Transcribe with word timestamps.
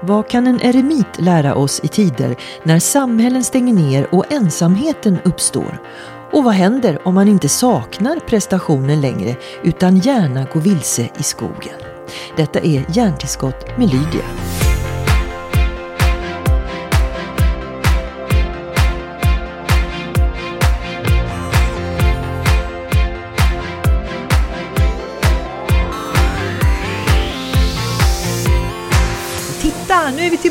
Vad 0.00 0.28
kan 0.28 0.46
en 0.46 0.60
eremit 0.60 1.06
lära 1.18 1.54
oss 1.54 1.80
i 1.84 1.88
tider 1.88 2.36
när 2.62 2.78
samhällen 2.78 3.44
stänger 3.44 3.74
ner 3.74 4.14
och 4.14 4.32
ensamheten 4.32 5.18
uppstår? 5.24 5.82
Och 6.32 6.44
vad 6.44 6.54
händer 6.54 7.08
om 7.08 7.14
man 7.14 7.28
inte 7.28 7.48
saknar 7.48 8.20
prestationen 8.20 9.00
längre 9.00 9.36
utan 9.62 9.96
gärna 9.98 10.46
går 10.52 10.60
vilse 10.60 11.08
i 11.18 11.22
skogen? 11.22 11.78
Detta 12.36 12.60
är 12.60 12.84
Hjärntillskott 12.88 13.78
med 13.78 13.92
Lydia. 13.92 14.65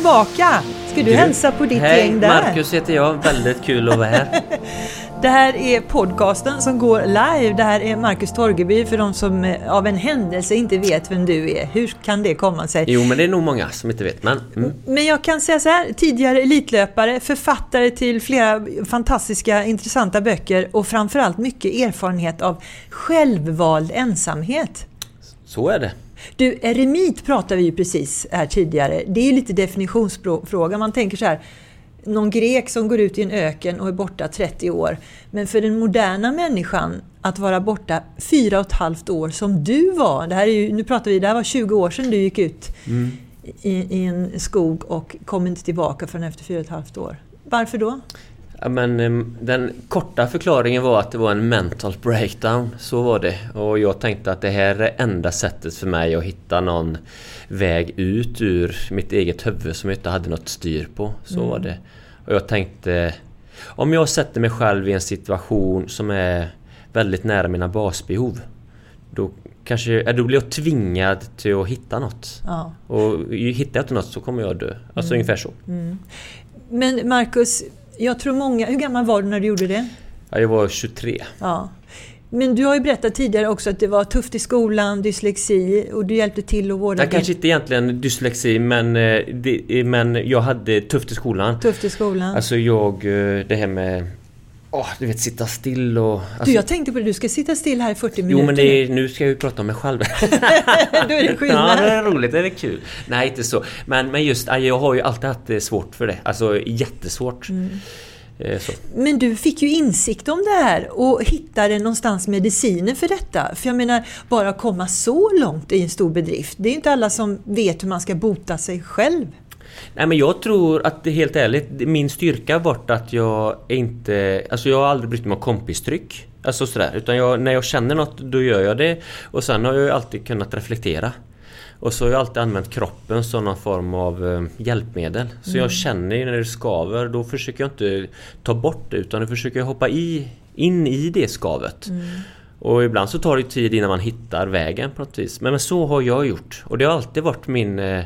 Tillbaka! 0.06 0.64
Ska 0.88 0.96
du, 0.96 1.04
Du, 1.04 1.14
hälsa 1.14 1.52
på 1.52 1.66
ditt 1.66 1.80
Hej, 1.80 2.00
gäng 2.00 2.20
där? 2.20 2.28
Marcus 2.28 2.74
heter 2.74 2.94
jag. 2.96 3.24
Väldigt 3.24 3.64
kul 3.64 3.90
att 3.90 3.98
vara 3.98 4.08
här. 4.08 4.42
Det 5.22 5.30
här 5.30 5.56
är 5.56 5.82
podcasten 5.82 6.62
som 6.62 6.80
går 6.80 7.02
live. 7.02 7.54
Det 7.58 7.64
här 7.64 7.80
är 7.80 7.96
Marcus 7.96 8.34
Torgeby 8.34 8.86
för 8.86 8.98
de 8.98 9.14
som 9.14 9.44
eh, 9.44 9.74
av 9.74 9.88
en 9.88 9.96
händelse 9.98 10.56
inte 10.56 10.78
vet 10.78 11.12
vem 11.12 11.26
du 11.26 11.52
är. 11.52 11.66
Hur 11.66 11.88
kan 11.88 12.24
det 12.24 12.36
komma 12.36 12.68
sig? 12.68 12.86
Jo, 12.88 13.04
men 13.04 13.18
det 13.18 13.24
är 13.24 13.28
nog 13.28 13.44
många 13.44 13.70
som 13.70 13.92
inte 13.92 14.04
vet. 14.04 14.24
Men 14.24 14.42
mm. 14.56 14.74
Men 14.86 15.06
jag 15.06 15.24
kan 15.24 15.42
säga 15.42 15.60
så 15.60 15.70
här, 15.70 15.94
tidigare 15.94 16.42
elitlöpare, 16.42 17.20
författare 17.20 17.90
till 17.90 18.22
flera 18.22 18.66
fantastiska 18.86 19.64
intressanta 19.64 20.22
böcker 20.22 20.70
och 20.72 20.88
framförallt 20.88 21.38
mycket 21.38 21.74
erfarenhet 21.76 22.42
av 22.42 22.64
självvald 22.90 23.92
ensamhet. 23.94 24.86
så 25.46 25.70
är 25.70 25.80
det. 25.80 25.92
Du, 26.36 26.60
eremit 26.62 27.26
pratade 27.26 27.56
vi 27.56 27.64
ju 27.64 27.72
precis 27.72 28.28
här 28.32 28.46
tidigare. 28.46 29.04
Det 29.08 29.20
är 29.20 29.26
ju 29.26 29.32
lite 29.32 29.54
definitionsfråga. 29.54 30.78
Man 30.78 30.92
tänker 30.92 31.18
så 31.18 31.26
här, 31.26 31.40
någon 32.04 32.30
grek 32.30 32.70
som 32.70 32.88
går 32.88 33.00
ut 33.00 33.18
i 33.18 33.22
en 33.22 33.32
öken 33.32 33.80
och 33.80 33.88
är 33.88 33.92
borta 33.92 34.28
30 34.28 34.72
år. 34.72 34.98
Men 35.32 35.48
för 35.48 35.62
den 35.62 35.80
moderna 35.80 36.32
människan 36.32 37.02
att 37.22 37.40
vara 37.40 37.60
borta 37.60 38.04
fyra 38.18 38.60
och 38.60 38.66
ett 38.66 38.74
halvt 38.74 39.10
år 39.10 39.30
som 39.30 39.64
du 39.64 39.92
var. 39.92 40.28
Det 40.28 40.36
här 40.36 40.48
är 40.48 40.52
ju, 40.52 40.74
nu 40.74 40.84
pratar 40.84 41.12
vi, 41.12 41.20
det 41.20 41.28
här 41.28 41.34
var 41.34 41.44
20 41.44 41.76
år 41.76 41.90
sedan 41.90 42.10
du 42.12 42.18
gick 42.18 42.40
ut 42.40 42.76
Mm. 42.88 43.12
i, 43.62 43.72
i 43.72 44.06
en 44.06 44.40
skog 44.40 44.92
och 44.92 45.16
kom 45.26 45.48
inte 45.48 45.64
tillbaka 45.64 46.08
förrän 46.08 46.24
efter 46.24 46.44
fyra 46.44 46.60
och 46.60 46.66
ett 46.66 46.72
halvt 46.72 46.98
år. 46.98 47.18
Varför 47.44 47.78
då? 47.78 48.00
Ja, 48.62 48.70
men, 48.70 49.00
em, 49.00 49.38
den 49.42 49.74
korta 49.88 50.28
förklaringen 50.28 50.84
var 50.84 51.00
att 51.00 51.12
det 51.12 51.18
var 51.18 51.32
en 51.32 51.50
mental 51.50 51.96
breakdown. 52.02 52.70
Så 52.80 53.02
var 53.02 53.20
det. 53.20 53.38
Och 53.54 53.80
jag 53.80 54.00
tänkte 54.00 54.32
att 54.32 54.42
det 54.42 54.50
här 54.50 54.76
är 54.80 54.96
enda 54.98 55.32
sättet 55.32 55.76
för 55.76 55.88
mig 55.88 56.16
att 56.16 56.24
hitta 56.24 56.62
någon 56.62 56.98
väg 57.48 57.94
ut 57.98 58.42
ur 58.42 58.76
mitt 58.92 59.12
eget 59.12 59.48
huvud 59.48 59.76
som 59.76 59.90
jag 59.90 59.98
inte 59.98 60.10
hade 60.10 60.30
något 60.30 60.50
styr 60.50 60.88
på. 60.96 61.14
Så 61.24 61.46
var 61.46 61.60
det. 61.60 61.78
Och 62.26 62.34
jag 62.34 62.48
tänkte 62.48 63.14
om 63.66 63.94
jag 63.94 64.10
sätter 64.10 64.42
mig 64.42 64.50
själv 64.50 64.90
i 64.90 64.92
en 64.92 65.02
situation 65.02 65.90
som 65.90 66.12
är 66.12 66.56
väldigt 66.94 67.24
nära 67.24 67.48
mina 67.48 67.68
basbehov. 67.68 68.42
Då, 69.12 69.32
kanske, 69.64 70.14
då 70.14 70.24
blir 70.24 70.38
jag 70.38 70.50
tvingad 70.50 71.38
till 71.38 71.56
att 71.56 71.68
hitta 71.68 72.00
något. 72.00 72.42
Ja. 72.46 72.74
Och 72.88 73.34
hittar 73.34 73.80
jag 73.80 73.84
inte 73.84 73.94
något 73.94 74.06
så 74.06 74.20
kommer 74.22 74.42
jag 74.42 74.58
dö. 74.58 74.76
Alltså 74.94 75.14
ungefär 75.14 75.36
så. 75.36 75.52
Men 76.70 77.08
Marcus, 77.10 77.64
jag 77.98 78.20
tror 78.20 78.34
många... 78.34 78.66
Hur 78.66 78.80
gammal 78.80 79.06
var 79.06 79.22
du 79.22 79.28
när 79.28 79.40
du 79.40 79.48
gjorde 79.48 79.68
det? 79.68 79.88
Ja, 80.30 80.40
jag 80.40 80.48
var 80.48 80.68
23. 80.68 81.24
Ja. 81.40 81.70
Men 82.30 82.56
du 82.56 82.66
har 82.66 82.76
ju 82.76 82.82
berättat 82.82 83.16
tidigare 83.16 83.48
också 83.48 83.70
att 83.70 83.80
det 83.80 83.88
var 83.88 84.04
tufft 84.04 84.36
i 84.36 84.40
skolan, 84.40 85.02
dyslexi 85.02 85.90
och 85.94 86.06
du 86.06 86.16
hjälpte 86.16 86.42
till 86.42 86.72
att 86.72 86.80
vårda 86.80 87.04
Jag 87.04 87.12
kanske 87.12 87.34
inte 87.34 87.48
egentligen 87.48 88.02
dyslexi 88.02 88.60
men, 88.60 88.96
eh, 88.96 89.22
det, 89.34 89.84
men 89.86 90.30
jag 90.30 90.42
hade 90.42 90.82
tufft 90.82 91.12
i 91.12 91.16
skolan. 91.16 91.60
tufft 91.60 91.84
i 91.84 91.90
skolan. 91.90 92.36
Alltså 92.36 92.56
jag, 92.56 92.94
eh, 92.94 93.46
det 93.48 93.56
här 93.56 93.68
med... 93.68 94.08
Åh, 94.78 94.88
du 95.00 95.06
vet 95.06 95.20
sitta 95.20 95.48
still 95.48 95.98
och... 95.98 96.14
Alltså, 96.14 96.46
du, 96.46 96.52
jag 96.52 96.68
tänkte 96.68 96.92
på 96.92 97.00
det, 97.00 97.06
du 97.06 97.14
ska 97.14 97.30
sitta 97.30 97.56
still 97.56 97.82
här 97.82 97.92
i 97.92 97.96
40 97.96 98.24
minuter. 98.24 98.42
Jo 98.42 98.46
men 98.46 98.60
är, 98.60 98.88
nu 98.90 99.10
ska 99.10 99.24
jag 99.24 99.30
ju 99.30 99.36
prata 99.36 99.62
om 99.62 99.68
mig 99.68 99.76
själv. 99.76 100.00
Då 100.92 101.14
är 101.14 101.28
det 101.28 101.36
skillnad. 101.38 101.80
Ja, 101.80 101.86
det 101.86 101.92
är 101.92 102.04
roligt, 102.04 102.32
det 102.32 102.40
är 102.40 102.50
kul. 102.50 102.82
Nej, 103.08 103.28
inte 103.28 103.44
så. 103.44 103.64
Men, 103.86 104.12
men 104.12 104.24
just, 104.24 104.48
jag 104.48 104.80
har 104.80 104.94
ju 104.94 105.02
alltid 105.02 105.26
haft 105.26 105.40
det 105.48 105.62
svårt 105.62 105.96
för 105.96 106.08
det. 106.08 106.18
Alltså 106.24 106.60
jättesvårt. 106.66 107.50
Mm. 107.50 107.70
Eh, 108.40 108.60
Så. 108.60 108.72
Men 108.96 109.20
du 109.20 109.36
fick 109.36 109.62
ju 109.62 109.70
insikt 109.70 110.28
om 110.28 110.44
det 110.46 110.64
här 110.64 111.00
och 111.00 111.24
hittade 111.24 111.78
någonstans 111.80 112.28
medicinen 112.28 112.96
för 112.96 113.08
detta. 113.08 113.56
För 113.56 113.68
jag 113.70 113.76
menar, 113.76 114.04
bara 114.30 114.54
komma 114.54 114.88
så 114.88 115.32
långt 115.40 115.72
är 115.72 115.78
en 115.78 115.90
stor 115.90 116.10
bedrift. 116.10 116.58
Det 116.58 116.70
är 116.70 116.72
ju 116.72 116.76
inte 116.76 116.92
alla 116.92 117.10
som 117.10 117.40
vet 117.44 117.84
hur 117.84 117.88
man 117.88 118.02
ska 118.02 118.16
bota 118.16 118.58
sig 118.58 118.82
själv. 118.82 119.28
Nej 119.94 120.08
men 120.08 120.18
jag 120.18 120.42
tror 120.42 120.86
att 120.86 121.04
det 121.04 121.12
helt 121.12 121.36
ärligt, 121.36 121.70
min 121.70 122.10
styrka 122.10 122.54
har 122.54 122.60
varit 122.60 122.90
att 122.90 123.14
jag 123.14 123.56
inte... 123.68 124.46
Alltså 124.50 124.70
jag 124.70 124.78
har 124.78 124.88
aldrig 124.88 125.10
brytt 125.10 125.26
mig 125.26 125.36
om 125.36 125.42
kompistryck. 125.42 126.28
Alltså 126.44 126.68
sådär. 126.68 126.92
Utan 126.96 127.18
jag, 127.18 127.42
när 127.42 127.52
jag 127.52 127.64
känner 127.64 127.96
något 127.96 128.18
då 128.18 128.42
gör 128.42 128.62
jag 128.62 128.78
det. 128.78 129.02
Och 129.24 129.44
sen 129.44 129.66
har 129.66 129.74
jag 129.74 129.90
alltid 129.90 130.28
kunnat 130.28 130.54
reflektera. 130.54 131.12
Och 131.80 131.94
så 131.94 132.06
har 132.06 132.12
jag 132.12 132.20
alltid 132.20 132.38
använt 132.38 132.70
kroppen 132.70 133.24
som 133.24 133.46
någon 133.46 133.58
form 133.58 133.94
av 133.94 134.28
eh, 134.28 134.44
hjälpmedel. 134.58 135.28
Så 135.42 135.58
jag 135.58 135.72
känner 135.72 136.16
ju 136.16 136.26
när 136.26 136.38
det 136.38 136.46
skaver, 136.46 137.08
då 137.08 137.24
försöker 137.24 137.64
jag 137.64 137.72
inte 137.72 138.08
ta 138.44 138.54
bort 138.54 138.92
det 138.92 138.98
utan 138.98 139.22
då 139.22 139.28
försöker 139.28 139.60
jag 139.60 139.66
hoppa 139.66 139.90
i, 139.90 140.28
in 140.56 140.88
i 140.88 141.10
det 141.10 141.28
skavet. 141.28 141.88
Och 142.60 142.84
ibland 142.84 143.10
så 143.10 143.20
tar 143.20 143.38
det 143.38 143.44
tid 143.44 143.74
innan 143.74 143.90
man 143.90 144.00
hittar 144.00 144.48
vägen 144.48 144.92
på 144.92 145.02
något 145.02 145.20
vis. 145.20 145.42
Men, 145.42 145.52
men 145.52 145.60
så 145.60 145.86
har 145.86 146.02
jag 146.02 146.28
gjort. 146.28 146.64
Och 146.66 146.78
det 146.78 146.86
har 146.86 146.94
alltid 146.94 147.24
varit 147.24 147.48
min... 147.48 147.80
Eh, 147.80 148.04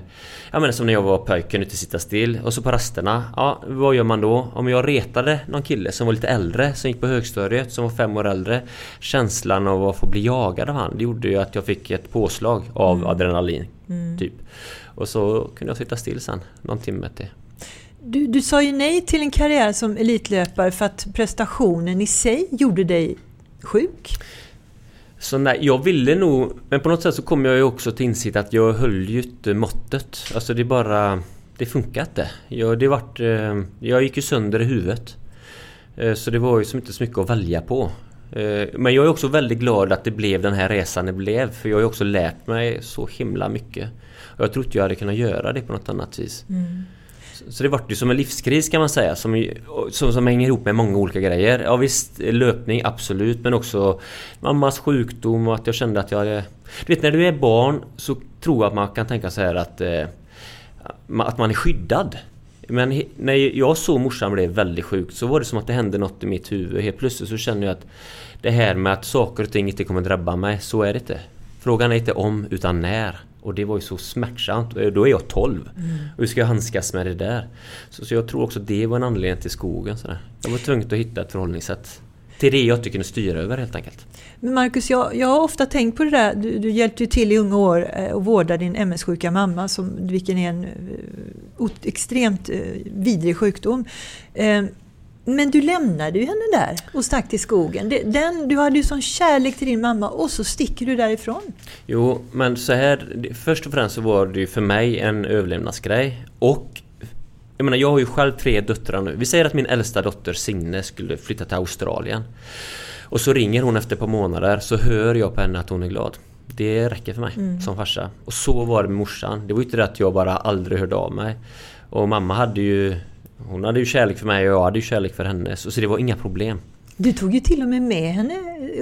jag 0.51 0.61
menar 0.61 0.71
som 0.71 0.85
när 0.85 0.93
jag 0.93 1.01
var 1.01 1.17
pojk, 1.17 1.51
kunde 1.51 1.65
inte 1.65 1.77
sitta 1.77 1.99
still. 1.99 2.39
Och 2.43 2.53
så 2.53 2.61
på 2.61 2.71
rasterna, 2.71 3.23
ja 3.35 3.63
vad 3.67 3.95
gör 3.95 4.03
man 4.03 4.21
då? 4.21 4.51
Om 4.53 4.67
jag 4.67 4.87
retade 4.87 5.39
någon 5.47 5.61
kille 5.61 5.91
som 5.91 6.07
var 6.07 6.13
lite 6.13 6.27
äldre, 6.27 6.73
som 6.73 6.89
gick 6.89 7.01
på 7.01 7.07
högstadiet, 7.07 7.73
som 7.73 7.83
var 7.83 7.91
fem 7.91 8.17
år 8.17 8.27
äldre. 8.27 8.61
Känslan 8.99 9.67
av 9.67 9.87
att 9.87 9.97
få 9.97 10.05
bli 10.05 10.25
jagad 10.25 10.69
av 10.69 10.75
han, 10.75 10.97
det 10.97 11.03
gjorde 11.03 11.27
ju 11.27 11.37
att 11.37 11.55
jag 11.55 11.66
fick 11.66 11.91
ett 11.91 12.11
påslag 12.11 12.63
av 12.73 13.07
adrenalin. 13.07 13.66
Typ. 14.19 14.33
Och 14.85 15.09
så 15.09 15.49
kunde 15.55 15.69
jag 15.69 15.77
sitta 15.77 15.95
still 15.95 16.21
sen, 16.21 16.39
någon 16.61 16.79
timme 16.79 17.09
till. 17.16 17.27
Du, 18.03 18.27
du 18.27 18.41
sa 18.41 18.61
ju 18.61 18.71
nej 18.71 19.01
till 19.01 19.21
en 19.21 19.31
karriär 19.31 19.73
som 19.73 19.97
elitlöpare 19.97 20.71
för 20.71 20.85
att 20.85 21.07
prestationen 21.13 22.01
i 22.01 22.07
sig 22.07 22.47
gjorde 22.51 22.83
dig 22.83 23.17
sjuk. 23.64 24.18
Så 25.20 25.38
nej, 25.38 25.58
jag 25.62 25.84
ville 25.84 26.16
nog... 26.16 26.59
Men 26.70 26.80
på 26.80 26.90
något 26.90 27.02
sätt 27.02 27.16
så 27.16 27.22
kom 27.22 27.46
jag 27.46 27.56
ju 27.56 27.64
också 27.64 27.92
till 27.92 28.06
insikt 28.06 28.36
att 28.36 28.53
jag 28.53 28.74
höll 28.74 29.09
ju 29.09 29.22
inte 29.22 29.53
måttet. 29.53 30.18
Alltså 30.36 30.53
det 30.53 30.64
bara... 30.64 31.24
Det 31.58 31.66
funkar 31.66 32.02
inte. 32.02 32.31
Jag, 32.47 32.80
det 32.80 32.88
vart, 32.88 33.20
eh, 33.20 33.62
jag 33.80 34.03
gick 34.03 34.16
ju 34.16 34.22
sönder 34.22 34.59
i 34.62 34.64
huvudet. 34.66 35.18
Eh, 35.97 36.14
så 36.14 36.31
det 36.31 36.40
var 36.40 36.59
ju 36.59 36.66
som 36.66 36.80
inte 36.80 36.94
så 36.94 37.03
mycket 37.03 37.18
att 37.18 37.30
välja 37.30 37.62
på. 37.62 37.92
Eh, 38.31 38.68
men 38.74 38.94
jag 38.94 39.06
är 39.06 39.09
också 39.09 39.28
väldigt 39.28 39.59
glad 39.59 39.91
att 39.94 40.03
det 40.03 40.12
blev 40.12 40.41
den 40.41 40.53
här 40.53 40.70
resan 40.70 41.06
det 41.06 41.14
blev. 41.14 41.52
För 41.52 41.70
jag 41.70 41.76
har 41.76 41.81
ju 41.81 41.86
också 41.88 42.03
lärt 42.03 42.47
mig 42.47 42.78
så 42.81 43.08
himla 43.12 43.50
mycket. 43.50 43.90
Och 44.22 44.44
jag 44.44 44.53
tror 44.53 44.66
inte 44.66 44.78
jag 44.78 44.84
hade 44.84 44.96
kunnat 44.96 45.16
göra 45.16 45.53
det 45.53 45.62
på 45.62 45.74
något 45.74 45.90
annat 45.90 46.20
vis. 46.20 46.46
Så- 46.47 46.53
så 47.50 47.63
det 47.63 47.69
vart 47.69 47.91
ju 47.91 47.95
som 47.95 48.09
en 48.11 48.17
livskris 48.17 48.69
kan 48.69 48.79
man 48.79 48.89
säga 48.89 49.16
som, 49.16 49.45
som, 49.91 50.13
som 50.13 50.27
hänger 50.27 50.47
ihop 50.47 50.66
med 50.66 50.75
många 50.75 50.97
olika 50.97 51.19
grejer. 51.19 51.59
Ja 51.59 51.75
visst, 51.75 52.19
löpning 52.19 52.81
absolut 52.83 53.39
men 53.44 53.53
också 53.53 54.00
mammas 54.39 54.79
sjukdom 54.79 55.47
och 55.47 55.55
att 55.55 55.67
jag 55.67 55.75
kände 55.75 55.99
att 55.99 56.11
jag 56.11 56.17
hade... 56.17 56.44
Du 56.85 56.94
vet 56.94 57.03
när 57.03 57.11
du 57.11 57.28
är 57.28 57.31
barn 57.31 57.81
så 57.97 58.16
tror 58.41 58.63
jag 58.63 58.67
att 58.67 58.73
man 58.73 58.88
kan 58.88 59.07
tänka 59.07 59.29
så 59.29 59.41
här 59.41 59.55
att, 59.55 59.81
eh, 59.81 60.03
att 61.19 61.38
man 61.38 61.49
är 61.49 61.53
skyddad. 61.53 62.17
Men 62.67 62.91
he- 62.91 63.07
när 63.17 63.33
jag 63.33 63.78
såg 63.78 63.99
morsan 63.99 64.31
blev 64.31 64.49
väldigt 64.49 64.85
sjuk 64.85 65.11
så 65.11 65.28
var 65.28 65.39
det 65.39 65.45
som 65.45 65.59
att 65.59 65.67
det 65.67 65.73
hände 65.73 65.97
något 65.97 66.23
i 66.23 66.25
mitt 66.28 66.51
huvud. 66.51 66.83
Helt 66.83 66.97
plötsligt 66.97 67.29
så 67.29 67.38
känner 67.38 67.67
jag 67.67 67.72
att 67.72 67.85
det 68.41 68.49
här 68.49 68.75
med 68.75 68.94
att 68.94 69.05
saker 69.05 69.44
och 69.44 69.51
ting 69.51 69.67
inte 69.69 69.83
kommer 69.83 70.01
drabba 70.01 70.35
mig, 70.35 70.59
så 70.59 70.81
är 70.81 70.94
det 70.94 70.99
inte. 70.99 71.19
Frågan 71.59 71.91
är 71.91 71.95
inte 71.95 72.11
om 72.11 72.47
utan 72.49 72.81
när. 72.81 73.19
Och 73.41 73.53
det 73.53 73.66
var 73.66 73.75
ju 73.75 73.81
så 73.81 73.97
smärtsamt. 73.97 74.75
Då 74.75 75.07
är 75.07 75.09
jag 75.09 75.27
12. 75.27 75.69
Och 76.17 76.19
hur 76.19 76.27
ska 76.27 76.39
jag 76.39 76.47
handskas 76.47 76.94
med 76.94 77.05
det 77.05 77.13
där? 77.13 77.47
Så, 77.90 78.05
så 78.05 78.14
jag 78.14 78.28
tror 78.28 78.43
också 78.43 78.59
det 78.59 78.85
var 78.85 78.97
en 78.97 79.03
anledning 79.03 79.41
till 79.41 79.52
skogen. 79.52 79.97
Sådär. 79.97 80.17
Jag 80.43 80.52
var 80.52 80.58
tvungen 80.58 80.87
att 80.87 80.93
hitta 80.93 81.22
ett 81.22 81.31
förhållningssätt. 81.31 82.02
Till 82.40 82.52
det 82.52 82.64
jag 82.64 82.84
kunde 82.84 83.03
styra 83.03 83.40
över 83.40 83.58
helt 83.58 83.75
enkelt. 83.75 84.05
Men 84.40 84.53
Marcus, 84.53 84.90
jag, 84.90 85.16
jag 85.16 85.28
har 85.28 85.41
ofta 85.41 85.66
tänkt 85.66 85.97
på 85.97 86.03
det 86.03 86.09
där. 86.09 86.35
Du, 86.35 86.59
du 86.59 86.72
hjälpte 86.72 87.03
ju 87.03 87.08
till 87.08 87.31
i 87.31 87.37
unga 87.37 87.58
år 87.58 87.90
eh, 87.93 88.11
och 88.11 88.25
vårda 88.25 88.58
din 88.58 88.75
MS-sjuka 88.75 89.31
mamma, 89.31 89.67
som, 89.67 90.08
vilken 90.08 90.37
är 90.37 90.49
en 90.49 90.64
eh, 90.64 91.69
extremt 91.84 92.49
eh, 92.49 92.59
vidrig 92.85 93.37
sjukdom. 93.37 93.85
Men 95.35 95.52
du 95.52 95.61
lämnade 95.61 96.20
ju 96.20 96.26
henne 96.26 96.41
där 96.52 96.76
och 96.93 97.05
stack 97.05 97.29
till 97.29 97.40
skogen. 97.40 97.90
Den, 97.90 98.47
du 98.47 98.58
hade 98.58 98.78
ju 98.78 98.84
sån 98.84 99.02
kärlek 99.02 99.58
till 99.58 99.67
din 99.67 99.81
mamma 99.81 100.09
och 100.09 100.31
så 100.31 100.43
sticker 100.43 100.85
du 100.85 100.96
därifrån. 100.96 101.41
Jo, 101.85 102.22
men 102.31 102.58
så 102.58 102.73
här. 102.73 103.29
Först 103.43 103.66
och 103.66 103.72
främst 103.72 103.96
så 103.96 104.02
var 104.02 104.28
det 104.28 104.40
ju 104.40 104.47
för 104.47 104.61
mig 104.61 104.99
en 104.99 105.26
överlevnadsgrej. 105.26 106.26
Och 106.40 106.81
jag 107.58 107.66
menar, 107.66 107.78
jag 107.78 107.91
har 107.91 107.99
ju 107.99 108.05
själv 108.05 108.31
tre 108.31 108.61
döttrar 108.61 109.02
nu. 109.02 109.16
Vi 109.16 109.26
säger 109.26 109.46
att 109.46 109.53
min 109.53 109.66
äldsta 109.66 110.02
dotter 110.02 110.34
Signe 110.34 110.84
skulle 110.84 111.17
flytta 111.17 111.46
till 111.46 111.55
Australien. 111.55 112.23
Och 113.03 113.22
så 113.22 113.34
ringer 113.34 113.61
hon 113.61 113.78
efter 113.78 113.96
ett 113.96 113.99
par 113.99 114.08
månader 114.08 114.59
så 114.59 114.78
hör 114.78 115.16
jag 115.16 115.35
på 115.35 115.41
henne 115.41 115.59
att 115.59 115.70
hon 115.70 115.84
är 115.84 115.87
glad. 115.87 116.17
Det 116.47 116.90
räcker 116.90 117.14
för 117.14 117.22
mig 117.22 117.34
mm. 117.35 117.61
som 117.61 117.76
farsa. 117.76 118.09
Och 118.26 118.34
så 118.34 118.66
var 118.66 118.84
det 118.84 118.90
med 118.90 118.97
morsan. 118.97 119.47
Det 119.47 119.53
var 119.53 119.59
ju 119.61 119.66
inte 119.66 119.78
det 119.78 119.84
att 119.84 119.99
jag 119.99 120.14
bara 120.14 120.37
aldrig 120.37 120.79
hörde 120.79 120.96
av 120.96 121.14
mig. 121.14 121.35
Och 121.90 122.09
mamma 122.09 122.34
hade 122.34 122.61
ju 122.61 122.96
Hon 123.47 123.64
hade 123.64 123.80
ju 123.80 123.86
kärlek 123.86 124.18
för 124.18 124.26
mig 124.26 124.50
och 124.50 124.56
jag 124.56 124.64
hade 124.64 124.80
ju 124.80 124.86
kärlek 124.86 125.16
för 125.16 125.26
henne. 125.26 125.56
Så 125.56 125.82
det 125.82 125.88
var 125.88 125.97
inga 125.97 126.16
problem. 126.16 126.59
Du 126.97 127.14
tog 127.14 127.34
ju 127.34 127.40
till 127.40 127.62
och 127.62 127.70
med 127.70 127.82
med 127.82 128.14
henne 128.14 128.34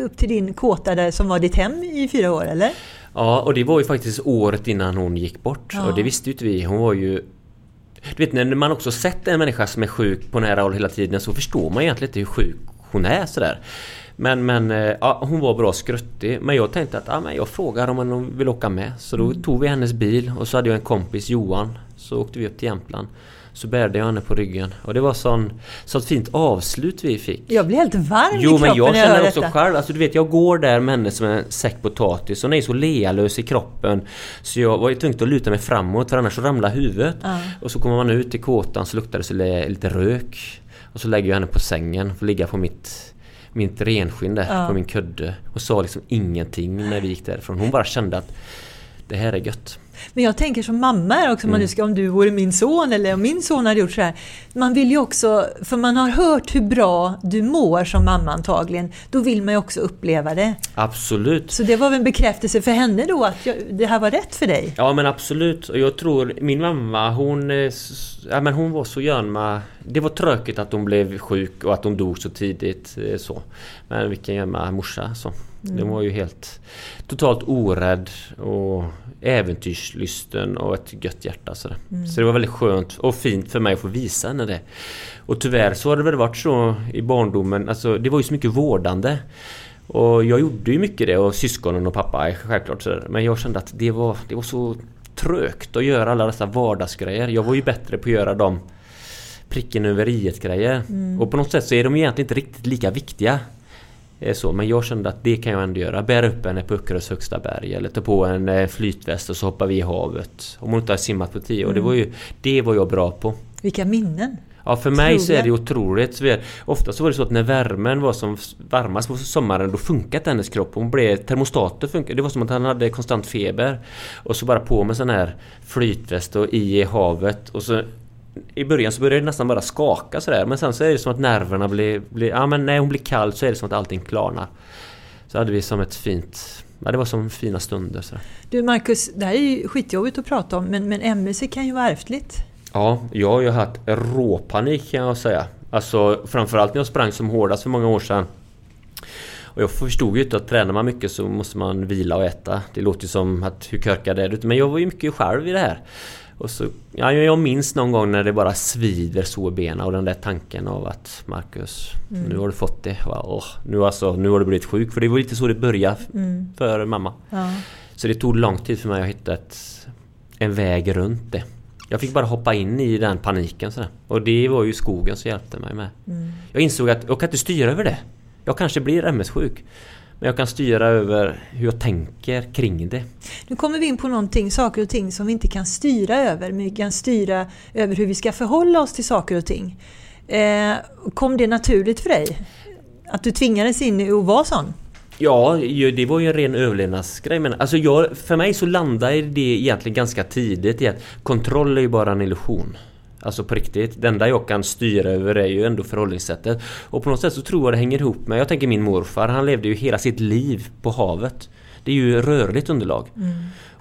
upp 0.06 0.18
till 0.18 0.30
din 0.30 0.54
kåta 0.54 0.95
där 0.95 1.12
som 1.12 1.27
var 1.27 1.39
ditt 1.39 1.56
hem 1.56 1.83
i 1.83 2.07
fyra 2.12 2.33
år, 2.33 2.45
eller? 2.45 2.71
Ja, 3.13 3.42
och 3.42 3.54
det 3.54 3.63
var 3.63 3.80
ju 3.80 3.86
faktiskt 3.86 4.19
året 4.24 4.68
innan 4.68 4.98
hon 4.98 5.18
gick 5.18 5.44
bort. 5.44 5.74
Ja. 5.74 5.88
Och 5.88 5.95
det 5.95 6.04
visste 6.04 6.30
ju 6.30 6.33
inte 6.33 6.45
vi. 6.45 6.63
Hon 6.63 6.77
var 6.77 6.94
ju 6.94 7.24
du 8.15 8.25
vet 8.25 8.33
när 8.33 8.56
man 8.56 8.71
också 8.71 8.92
sett 8.92 9.27
en 9.27 9.39
människa 9.39 9.68
som 9.68 9.83
är 9.83 9.88
sjuk 9.88 10.31
på 10.31 10.39
nära 10.39 10.62
håll 10.62 10.74
hela 10.74 10.89
tiden 10.89 11.19
så 11.19 11.33
förstår 11.33 11.69
man 11.69 11.83
egentligen 11.83 12.09
inte 12.09 12.19
hur 12.19 12.25
sjuk 12.25 12.57
hon 12.92 13.06
är 13.06 13.25
sådär. 13.25 13.59
Men, 14.15 14.45
men 14.45 14.71
eh, 14.71 14.95
ja, 15.01 15.19
hon 15.30 15.39
var 15.39 15.54
bra 15.54 15.74
skruttig. 15.74 16.42
Men 16.42 16.56
jag 16.56 16.71
tänkte 16.71 16.98
att 16.98 17.04
ja, 17.07 17.19
men 17.19 17.36
jag 17.36 17.48
frågar 17.48 17.88
om 17.88 17.98
hon 17.98 18.38
vill 18.38 18.50
åka 18.50 18.69
med. 18.69 18.92
Så 19.00 19.18
då 19.18 19.25
mm. 19.25 19.42
tog 19.42 19.62
vi 19.62 19.68
hennes 19.68 19.94
bil 19.94 20.31
och 20.39 20.48
så 20.48 20.57
hade 20.57 20.69
jag 20.69 20.75
en 20.75 20.81
kompis, 20.81 21.30
Johan. 21.30 21.77
Så 21.98 22.21
åkte 22.21 22.39
vi 22.39 22.48
upp 22.48 22.57
till 22.57 22.68
Jämtland. 22.68 23.07
Så 23.57 23.68
bärde 23.68 24.00
jag 24.00 24.06
henne 24.06 24.21
på 24.21 24.36
ryggen. 24.36 24.74
Och 24.83 24.94
det 24.94 25.01
var 25.01 25.13
sån, 25.13 25.51
sånt 25.86 26.06
fint 26.06 26.30
avslut 26.31 27.04
vi 27.04 27.18
fick. 27.18 27.44
Jag 27.48 27.68
blir 27.68 27.77
helt 27.77 27.95
varm 27.95 28.39
jo, 28.39 28.56
i 28.56 28.59
kroppen 28.59 28.74
Jo 28.75 28.86
men 28.86 28.95
jag 28.95 28.95
känner 28.95 29.18
jag 29.18 29.27
också 29.27 29.42
detta. 29.42 29.51
själv. 29.51 29.75
Alltså 29.75 29.94
du 29.94 30.00
vet 30.00 30.15
jag 30.15 30.30
går 30.30 30.57
där 30.57 30.80
med 30.80 30.94
henne 30.94 31.12
som 31.12 31.25
en 31.25 31.51
säck 31.51 31.81
potatis. 31.81 32.44
Hon 32.44 32.54
är 32.54 32.62
så 32.62 32.74
lealös 32.74 33.39
i 33.39 33.44
kroppen. 33.44 34.01
Så 34.42 34.59
jag 34.59 34.77
var 34.77 34.89
ju 34.89 34.95
tvungen 34.95 35.18
att 35.21 35.30
luta 35.30 35.50
mig 35.50 35.59
framåt 35.59 36.09
för 36.09 36.18
annars 36.18 36.36
så 36.36 36.42
ramlar 36.42 36.69
huvudet. 36.69 37.15
Uh. 37.24 37.39
Och 37.62 37.71
så 37.71 37.80
kommer 37.80 37.95
man 37.95 38.09
ut 38.09 38.36
i 38.36 38.38
kåtan 38.38 38.86
så 38.86 38.95
luktar 38.95 39.18
det 39.18 39.24
så 39.24 39.33
lite 39.69 39.89
rök. 39.89 40.62
Och 40.94 41.01
så 41.01 41.07
lägger 41.07 41.27
jag 41.27 41.36
henne 41.36 41.48
på 41.48 41.59
sängen. 41.59 42.15
Får 42.15 42.25
ligga 42.25 42.48
på 42.48 42.57
mitt 42.57 43.13
mitt 43.54 43.81
renskinn 43.81 44.36
där 44.36 44.48
ja. 44.50 44.68
på 44.68 44.74
min 44.74 44.86
kudde 44.86 45.36
och 45.54 45.62
sa 45.62 45.81
liksom 45.81 46.01
ingenting 46.07 46.89
när 46.89 47.01
vi 47.01 47.07
gick 47.07 47.25
därifrån. 47.25 47.59
Hon 47.59 47.69
bara 47.69 47.83
kände 47.83 48.18
att 48.18 48.33
det 49.07 49.15
här 49.15 49.33
är 49.33 49.38
gött. 49.38 49.80
Men 50.13 50.23
jag 50.23 50.38
tänker 50.38 50.63
som 50.63 50.79
mamma 50.79 51.31
också, 51.31 51.47
mm. 51.47 51.67
om 51.79 51.94
du 51.94 52.07
vore 52.07 52.31
min 52.31 52.53
son 52.53 52.94
eller 52.94 53.13
om 53.13 53.21
min 53.21 53.41
son 53.41 53.65
hade 53.65 53.79
gjort 53.79 53.91
så 53.91 54.01
här. 54.01 54.13
Man 54.53 54.73
vill 54.73 54.91
ju 54.91 54.97
också, 54.97 55.45
för 55.63 55.77
man 55.77 55.97
har 55.97 56.09
hört 56.09 56.55
hur 56.55 56.61
bra 56.61 57.19
du 57.23 57.41
mår 57.41 57.83
som 57.83 58.05
mamma 58.05 58.31
antagligen, 58.31 58.91
då 59.11 59.19
vill 59.21 59.44
man 59.44 59.53
ju 59.53 59.57
också 59.57 59.79
uppleva 59.79 60.35
det. 60.35 60.55
Absolut. 60.75 61.51
Så 61.51 61.63
det 61.63 61.75
var 61.75 61.89
väl 61.89 61.97
en 61.97 62.03
bekräftelse 62.03 62.61
för 62.61 62.71
henne 62.71 63.05
då 63.05 63.23
att 63.23 63.45
jag, 63.45 63.55
det 63.71 63.85
här 63.85 63.99
var 63.99 64.11
rätt 64.11 64.35
för 64.35 64.47
dig? 64.47 64.73
Ja 64.77 64.94
men 64.94 65.05
absolut. 65.05 65.69
Och 65.69 65.77
jag 65.77 65.97
tror 65.97 66.33
min 66.41 66.61
mamma 66.61 67.11
hon, 67.11 67.51
eh, 67.51 67.71
ja, 68.29 68.41
men 68.41 68.53
hon 68.53 68.71
var 68.71 68.83
så 68.83 69.01
gärna... 69.01 69.61
Det 69.89 69.99
var 69.99 70.09
tråkigt 70.09 70.59
att 70.59 70.71
hon 70.71 70.85
blev 70.85 71.17
sjuk 71.17 71.63
och 71.63 71.73
att 71.73 71.83
hon 71.83 71.97
dog 71.97 72.19
så 72.19 72.29
tidigt. 72.29 72.97
Eh, 72.97 73.17
så. 73.17 73.41
Men 73.88 74.09
vilken 74.09 74.35
jävla 74.35 74.71
morsa. 74.71 75.15
Så. 75.15 75.33
Mm. 75.63 75.77
Den 75.77 75.89
var 75.89 76.01
ju 76.01 76.09
helt 76.09 76.59
totalt 77.07 77.44
orädd 77.47 78.09
och 78.38 78.83
äventyrslysten 79.21 80.57
och 80.57 80.73
ett 80.73 81.03
gött 81.03 81.25
hjärta. 81.25 81.55
Så, 81.55 81.69
mm. 81.91 82.07
så 82.07 82.21
det 82.21 82.25
var 82.25 82.33
väldigt 82.33 82.51
skönt 82.51 82.97
och 82.97 83.15
fint 83.15 83.51
för 83.51 83.59
mig 83.59 83.73
att 83.73 83.79
få 83.79 83.87
visa 83.87 84.27
henne 84.27 84.45
det. 84.45 84.59
Och 85.17 85.41
tyvärr 85.41 85.73
så 85.73 85.89
har 85.89 85.97
det 85.97 86.03
väl 86.03 86.15
varit 86.15 86.37
så 86.37 86.75
i 86.93 87.01
barndomen, 87.01 87.69
alltså 87.69 87.97
det 87.97 88.09
var 88.09 88.19
ju 88.19 88.23
så 88.23 88.33
mycket 88.33 88.51
vårdande. 88.51 89.17
Och 89.87 90.25
jag 90.25 90.39
gjorde 90.39 90.71
ju 90.71 90.79
mycket 90.79 91.07
det 91.07 91.17
och 91.17 91.35
syskonen 91.35 91.87
och 91.87 91.93
pappa 91.93 92.31
självklart 92.33 92.81
sådär. 92.83 93.07
Men 93.09 93.23
jag 93.23 93.39
kände 93.39 93.59
att 93.59 93.73
det 93.75 93.91
var, 93.91 94.17
det 94.27 94.35
var 94.35 94.41
så 94.41 94.75
trögt 95.15 95.75
att 95.75 95.83
göra 95.83 96.11
alla 96.11 96.25
dessa 96.25 96.45
vardagsgrejer. 96.45 97.27
Jag 97.27 97.43
var 97.43 97.53
ju 97.53 97.61
bättre 97.61 97.97
på 97.97 98.09
att 98.09 98.13
göra 98.13 98.33
dem 98.33 98.59
pricken 99.49 99.85
över 99.85 100.09
i 100.09 100.33
grejer. 100.41 100.81
Mm. 100.89 101.21
Och 101.21 101.31
på 101.31 101.37
något 101.37 101.51
sätt 101.51 101.63
så 101.63 101.75
är 101.75 101.83
de 101.83 101.95
egentligen 101.95 102.25
inte 102.25 102.33
riktigt 102.33 102.65
lika 102.65 102.91
viktiga. 102.91 103.39
Så, 104.33 104.51
men 104.51 104.67
jag 104.67 104.85
kände 104.85 105.09
att 105.09 105.23
det 105.23 105.37
kan 105.37 105.53
jag 105.53 105.63
ändå 105.63 105.79
göra. 105.79 106.03
Bära 106.03 106.27
upp 106.27 106.45
henne 106.45 106.63
på 106.63 106.73
Öckerös 106.73 107.09
högsta 107.09 107.39
berg 107.39 107.73
eller 107.73 107.89
ta 107.89 108.01
på 108.01 108.25
en 108.25 108.49
eh, 108.49 108.67
flytväst 108.67 109.29
och 109.29 109.37
så 109.37 109.45
hoppar 109.45 109.67
vi 109.67 109.75
i 109.75 109.81
havet. 109.81 110.57
Om 110.59 110.71
hon 110.71 110.79
inte 110.79 110.91
har 110.91 110.97
simmat 110.97 111.33
på 111.33 111.39
tio 111.39 111.65
år. 111.65 111.71
Mm. 111.71 111.75
Det, 111.75 111.87
var 111.87 111.93
ju, 111.93 112.11
det 112.41 112.61
var 112.61 112.75
jag 112.75 112.87
bra 112.87 113.11
på. 113.11 113.33
Vilka 113.61 113.85
minnen! 113.85 114.37
Ja 114.65 114.75
för 114.75 114.91
mig 114.91 115.19
så 115.19 115.33
är 115.33 115.43
det 115.43 115.51
otroligt. 115.51 116.21
Ofta 116.65 116.93
så 116.93 117.03
var 117.03 117.09
det 117.09 117.15
så 117.15 117.23
att 117.23 117.31
när 117.31 117.43
värmen 117.43 118.01
var 118.01 118.13
som 118.13 118.37
varmast 118.69 119.07
på 119.07 119.17
sommaren 119.17 119.71
då 119.71 119.77
funkade 119.77 120.29
hennes 120.29 120.49
kropp. 120.49 120.71
Hon 120.73 120.91
blev, 120.91 121.15
termostaten 121.15 121.89
funkade. 121.89 122.15
Det 122.15 122.21
var 122.21 122.29
som 122.29 122.41
att 122.41 122.49
han 122.49 122.65
hade 122.65 122.89
konstant 122.89 123.27
feber. 123.27 123.79
Och 124.15 124.35
så 124.35 124.45
bara 124.45 124.59
på 124.59 124.83
med 124.83 124.97
sån 124.97 125.09
här 125.09 125.35
flytväst 125.65 126.35
och 126.35 126.47
i 126.47 126.83
havet. 126.83 127.49
Och 127.49 127.63
så 127.63 127.81
i 128.55 128.65
början 128.65 128.91
så 128.91 129.01
började 129.01 129.19
det 129.19 129.25
nästan 129.25 129.47
bara 129.47 129.61
skaka 129.61 130.21
sådär 130.21 130.45
men 130.45 130.57
sen 130.57 130.73
så 130.73 130.83
är 130.83 130.89
det 130.89 130.97
som 130.97 131.11
att 131.11 131.19
nerverna 131.19 131.67
blir, 131.67 132.01
blir... 132.09 132.29
Ja 132.29 132.47
men 132.47 132.65
när 132.65 132.79
hon 132.79 132.89
blir 132.89 132.99
kall 132.99 133.33
så 133.33 133.45
är 133.45 133.49
det 133.49 133.55
som 133.55 133.65
att 133.65 133.73
allting 133.73 133.99
klarnar. 133.99 134.47
Så 135.27 135.37
hade 135.37 135.51
vi 135.51 135.61
som 135.61 135.79
ett 135.79 135.95
fint... 135.95 136.63
Ja, 136.79 136.91
det 136.91 136.97
var 136.97 137.05
som 137.05 137.29
fina 137.29 137.59
stunder. 137.59 138.01
Så. 138.01 138.15
Du 138.49 138.63
Marcus, 138.63 139.13
det 139.15 139.25
här 139.25 139.33
är 139.33 139.39
ju 139.39 139.67
skitjobbigt 139.67 140.17
att 140.17 140.25
prata 140.25 140.57
om 140.57 140.65
men, 140.65 140.89
men 140.89 141.01
MS 141.01 141.43
kan 141.51 141.65
ju 141.65 141.73
vara 141.73 141.89
ärftligt. 141.89 142.37
Ja, 142.73 143.01
jag 143.11 143.29
har 143.29 143.41
ju 143.41 143.49
haft 143.49 143.79
råpanik 143.85 144.91
kan 144.91 145.05
jag 145.05 145.17
säga. 145.17 145.45
Alltså 145.69 146.21
framförallt 146.27 146.73
när 146.73 146.79
jag 146.79 146.87
sprang 146.87 147.11
som 147.11 147.29
hårdast 147.29 147.63
för 147.63 147.69
många 147.69 147.87
år 147.87 147.99
sedan. 147.99 148.25
Och 149.57 149.61
jag 149.61 149.71
förstod 149.71 150.17
ju 150.17 150.23
inte 150.23 150.37
att 150.37 150.47
tränar 150.47 150.73
man 150.73 150.85
mycket 150.85 151.11
så 151.11 151.27
måste 151.27 151.57
man 151.57 151.87
vila 151.87 152.15
och 152.15 152.25
äta. 152.25 152.61
Det 152.73 152.81
låter 152.81 153.01
ju 153.01 153.07
som 153.07 153.43
att 153.43 153.67
hur 153.73 153.79
körkad 153.79 154.19
är 154.19 154.29
du? 154.29 154.47
Men 154.47 154.57
jag 154.57 154.67
var 154.67 154.77
ju 154.77 154.85
mycket 154.85 155.13
själv 155.13 155.47
i 155.47 155.51
det 155.51 155.59
här. 155.59 155.81
Och 156.37 156.49
så, 156.49 156.67
ja, 156.91 157.11
jag 157.11 157.39
minns 157.39 157.75
någon 157.75 157.91
gång 157.91 158.11
när 158.11 158.23
det 158.23 158.33
bara 158.33 158.53
svider 158.53 159.23
så 159.23 159.47
i 159.47 159.51
benen 159.51 159.85
och 159.85 159.91
den 159.91 160.05
där 160.05 160.13
tanken 160.13 160.67
av 160.67 160.87
att 160.87 161.23
Marcus, 161.25 161.91
mm. 162.11 162.23
nu 162.23 162.37
har 162.37 162.47
du 162.47 162.53
fått 162.53 162.83
det. 162.83 162.97
Åh, 163.05 163.43
nu, 163.65 163.85
alltså, 163.85 164.15
nu 164.15 164.29
har 164.29 164.39
du 164.39 164.45
blivit 164.45 164.65
sjuk. 164.65 164.93
För 164.93 165.01
det 165.01 165.07
var 165.07 165.17
lite 165.17 165.35
så 165.35 165.47
det 165.47 165.55
började 165.55 165.97
mm. 166.13 166.53
för 166.57 166.85
mamma. 166.85 167.13
Ja. 167.29 167.53
Så 167.95 168.07
det 168.07 168.13
tog 168.13 168.35
lång 168.35 168.57
tid 168.57 168.79
för 168.79 168.89
mig 168.89 169.01
att 169.01 169.07
hitta 169.07 169.33
ett, 169.33 169.87
en 170.37 170.53
väg 170.53 170.95
runt 170.95 171.31
det. 171.31 171.43
Jag 171.89 172.01
fick 172.01 172.13
bara 172.13 172.25
hoppa 172.25 172.53
in 172.53 172.79
i 172.79 172.97
den 172.97 173.17
paniken 173.17 173.71
sådär. 173.71 173.89
Och 174.07 174.21
det 174.21 174.47
var 174.47 174.63
ju 174.63 174.73
skogen 174.73 175.17
som 175.17 175.29
hjälpte 175.29 175.59
mig 175.59 175.73
med. 175.73 175.89
Mm. 176.07 176.31
Jag 176.51 176.61
insåg 176.61 176.89
att 176.89 177.05
jag 177.07 177.19
kan 177.19 177.27
inte 177.27 177.37
styra 177.37 177.71
över 177.71 177.83
det. 177.83 177.97
Jag 178.45 178.57
kanske 178.57 178.81
blir 178.81 179.05
MS-sjuk. 179.05 179.65
Men 180.19 180.27
jag 180.27 180.37
kan 180.37 180.47
styra 180.47 180.87
över 180.87 181.39
hur 181.51 181.65
jag 181.65 181.79
tänker 181.79 182.53
kring 182.53 182.89
det. 182.89 183.03
Nu 183.47 183.55
kommer 183.55 183.79
vi 183.79 183.85
in 183.85 183.97
på 183.97 184.07
någonting, 184.07 184.51
saker 184.51 184.81
och 184.81 184.89
ting 184.89 185.11
som 185.11 185.25
vi 185.25 185.31
inte 185.31 185.47
kan 185.47 185.65
styra 185.65 186.15
över, 186.15 186.51
men 186.51 186.63
vi 186.63 186.69
kan 186.69 186.91
styra 186.91 187.45
över 187.73 187.95
hur 187.95 188.05
vi 188.05 188.15
ska 188.15 188.31
förhålla 188.31 188.81
oss 188.81 188.93
till 188.93 189.05
saker 189.05 189.35
och 189.35 189.45
ting. 189.45 189.77
Eh, 190.27 190.73
kom 191.13 191.37
det 191.37 191.47
naturligt 191.47 191.99
för 191.99 192.09
dig? 192.09 192.37
Att 193.11 193.23
du 193.23 193.31
tvingades 193.31 193.81
in 193.81 194.01
i 194.01 194.11
att 194.11 194.25
vara 194.25 194.43
sån? 194.43 194.73
Ja, 195.17 195.59
det 195.95 196.05
var 196.05 196.19
ju 196.19 196.27
en 196.27 196.33
ren 196.33 196.55
överlevnadsgrej. 196.55 197.39
Men 197.39 197.53
alltså 197.53 197.77
jag, 197.77 198.17
för 198.17 198.35
mig 198.35 198.53
så 198.53 198.65
landade 198.65 199.21
det 199.21 199.41
egentligen 199.41 199.93
ganska 199.93 200.23
tidigt 200.23 200.81
i 200.81 200.87
att 200.87 201.03
kontroll 201.23 201.77
är 201.77 201.81
ju 201.81 201.87
bara 201.87 202.11
en 202.11 202.21
illusion. 202.21 202.77
Alltså 203.27 203.44
på 203.44 203.56
riktigt. 203.56 204.01
Det 204.01 204.07
enda 204.07 204.27
jag 204.27 204.47
kan 204.47 204.63
styra 204.63 205.09
över 205.09 205.35
är 205.35 205.47
ju 205.47 205.66
ändå 205.66 205.83
förhållningssättet. 205.83 206.61
Och 206.83 207.04
på 207.04 207.09
något 207.09 207.19
sätt 207.19 207.33
så 207.33 207.42
tror 207.42 207.63
jag 207.63 207.73
det 207.73 207.78
hänger 207.78 207.99
ihop 207.99 208.28
med... 208.28 208.40
Jag 208.40 208.47
tänker 208.47 208.68
min 208.68 208.83
morfar, 208.83 209.28
han 209.28 209.45
levde 209.45 209.68
ju 209.68 209.73
hela 209.73 209.97
sitt 209.97 210.19
liv 210.19 210.68
på 210.81 210.90
havet. 210.90 211.49
Det 211.83 211.92
är 211.92 211.95
ju 211.95 212.21
rörligt 212.21 212.69
underlag. 212.69 213.07
Mm. 213.16 213.31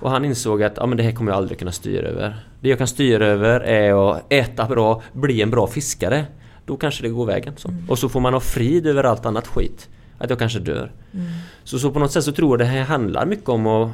Och 0.00 0.10
han 0.10 0.24
insåg 0.24 0.62
att 0.62 0.72
ja, 0.76 0.86
men 0.86 0.96
det 0.96 1.02
här 1.02 1.12
kommer 1.12 1.32
jag 1.32 1.38
aldrig 1.38 1.58
kunna 1.58 1.72
styra 1.72 2.08
över. 2.08 2.36
Det 2.60 2.68
jag 2.68 2.78
kan 2.78 2.86
styra 2.86 3.26
över 3.26 3.60
är 3.60 4.10
att 4.10 4.32
äta 4.32 4.66
bra, 4.66 5.02
bli 5.12 5.42
en 5.42 5.50
bra 5.50 5.66
fiskare. 5.66 6.26
Då 6.64 6.76
kanske 6.76 7.02
det 7.02 7.08
går 7.08 7.26
vägen. 7.26 7.54
Så. 7.56 7.68
Mm. 7.68 7.90
Och 7.90 7.98
så 7.98 8.08
får 8.08 8.20
man 8.20 8.32
ha 8.32 8.40
frid 8.40 8.86
över 8.86 9.04
allt 9.04 9.26
annat 9.26 9.46
skit. 9.46 9.88
Att 10.18 10.30
jag 10.30 10.38
kanske 10.38 10.58
dör. 10.58 10.92
Mm. 11.12 11.26
Så, 11.64 11.78
så 11.78 11.90
på 11.90 11.98
något 11.98 12.12
sätt 12.12 12.24
så 12.24 12.32
tror 12.32 12.50
jag 12.50 12.58
det 12.58 12.72
här 12.72 12.84
handlar 12.84 13.26
mycket 13.26 13.48
om 13.48 13.66
att 13.66 13.90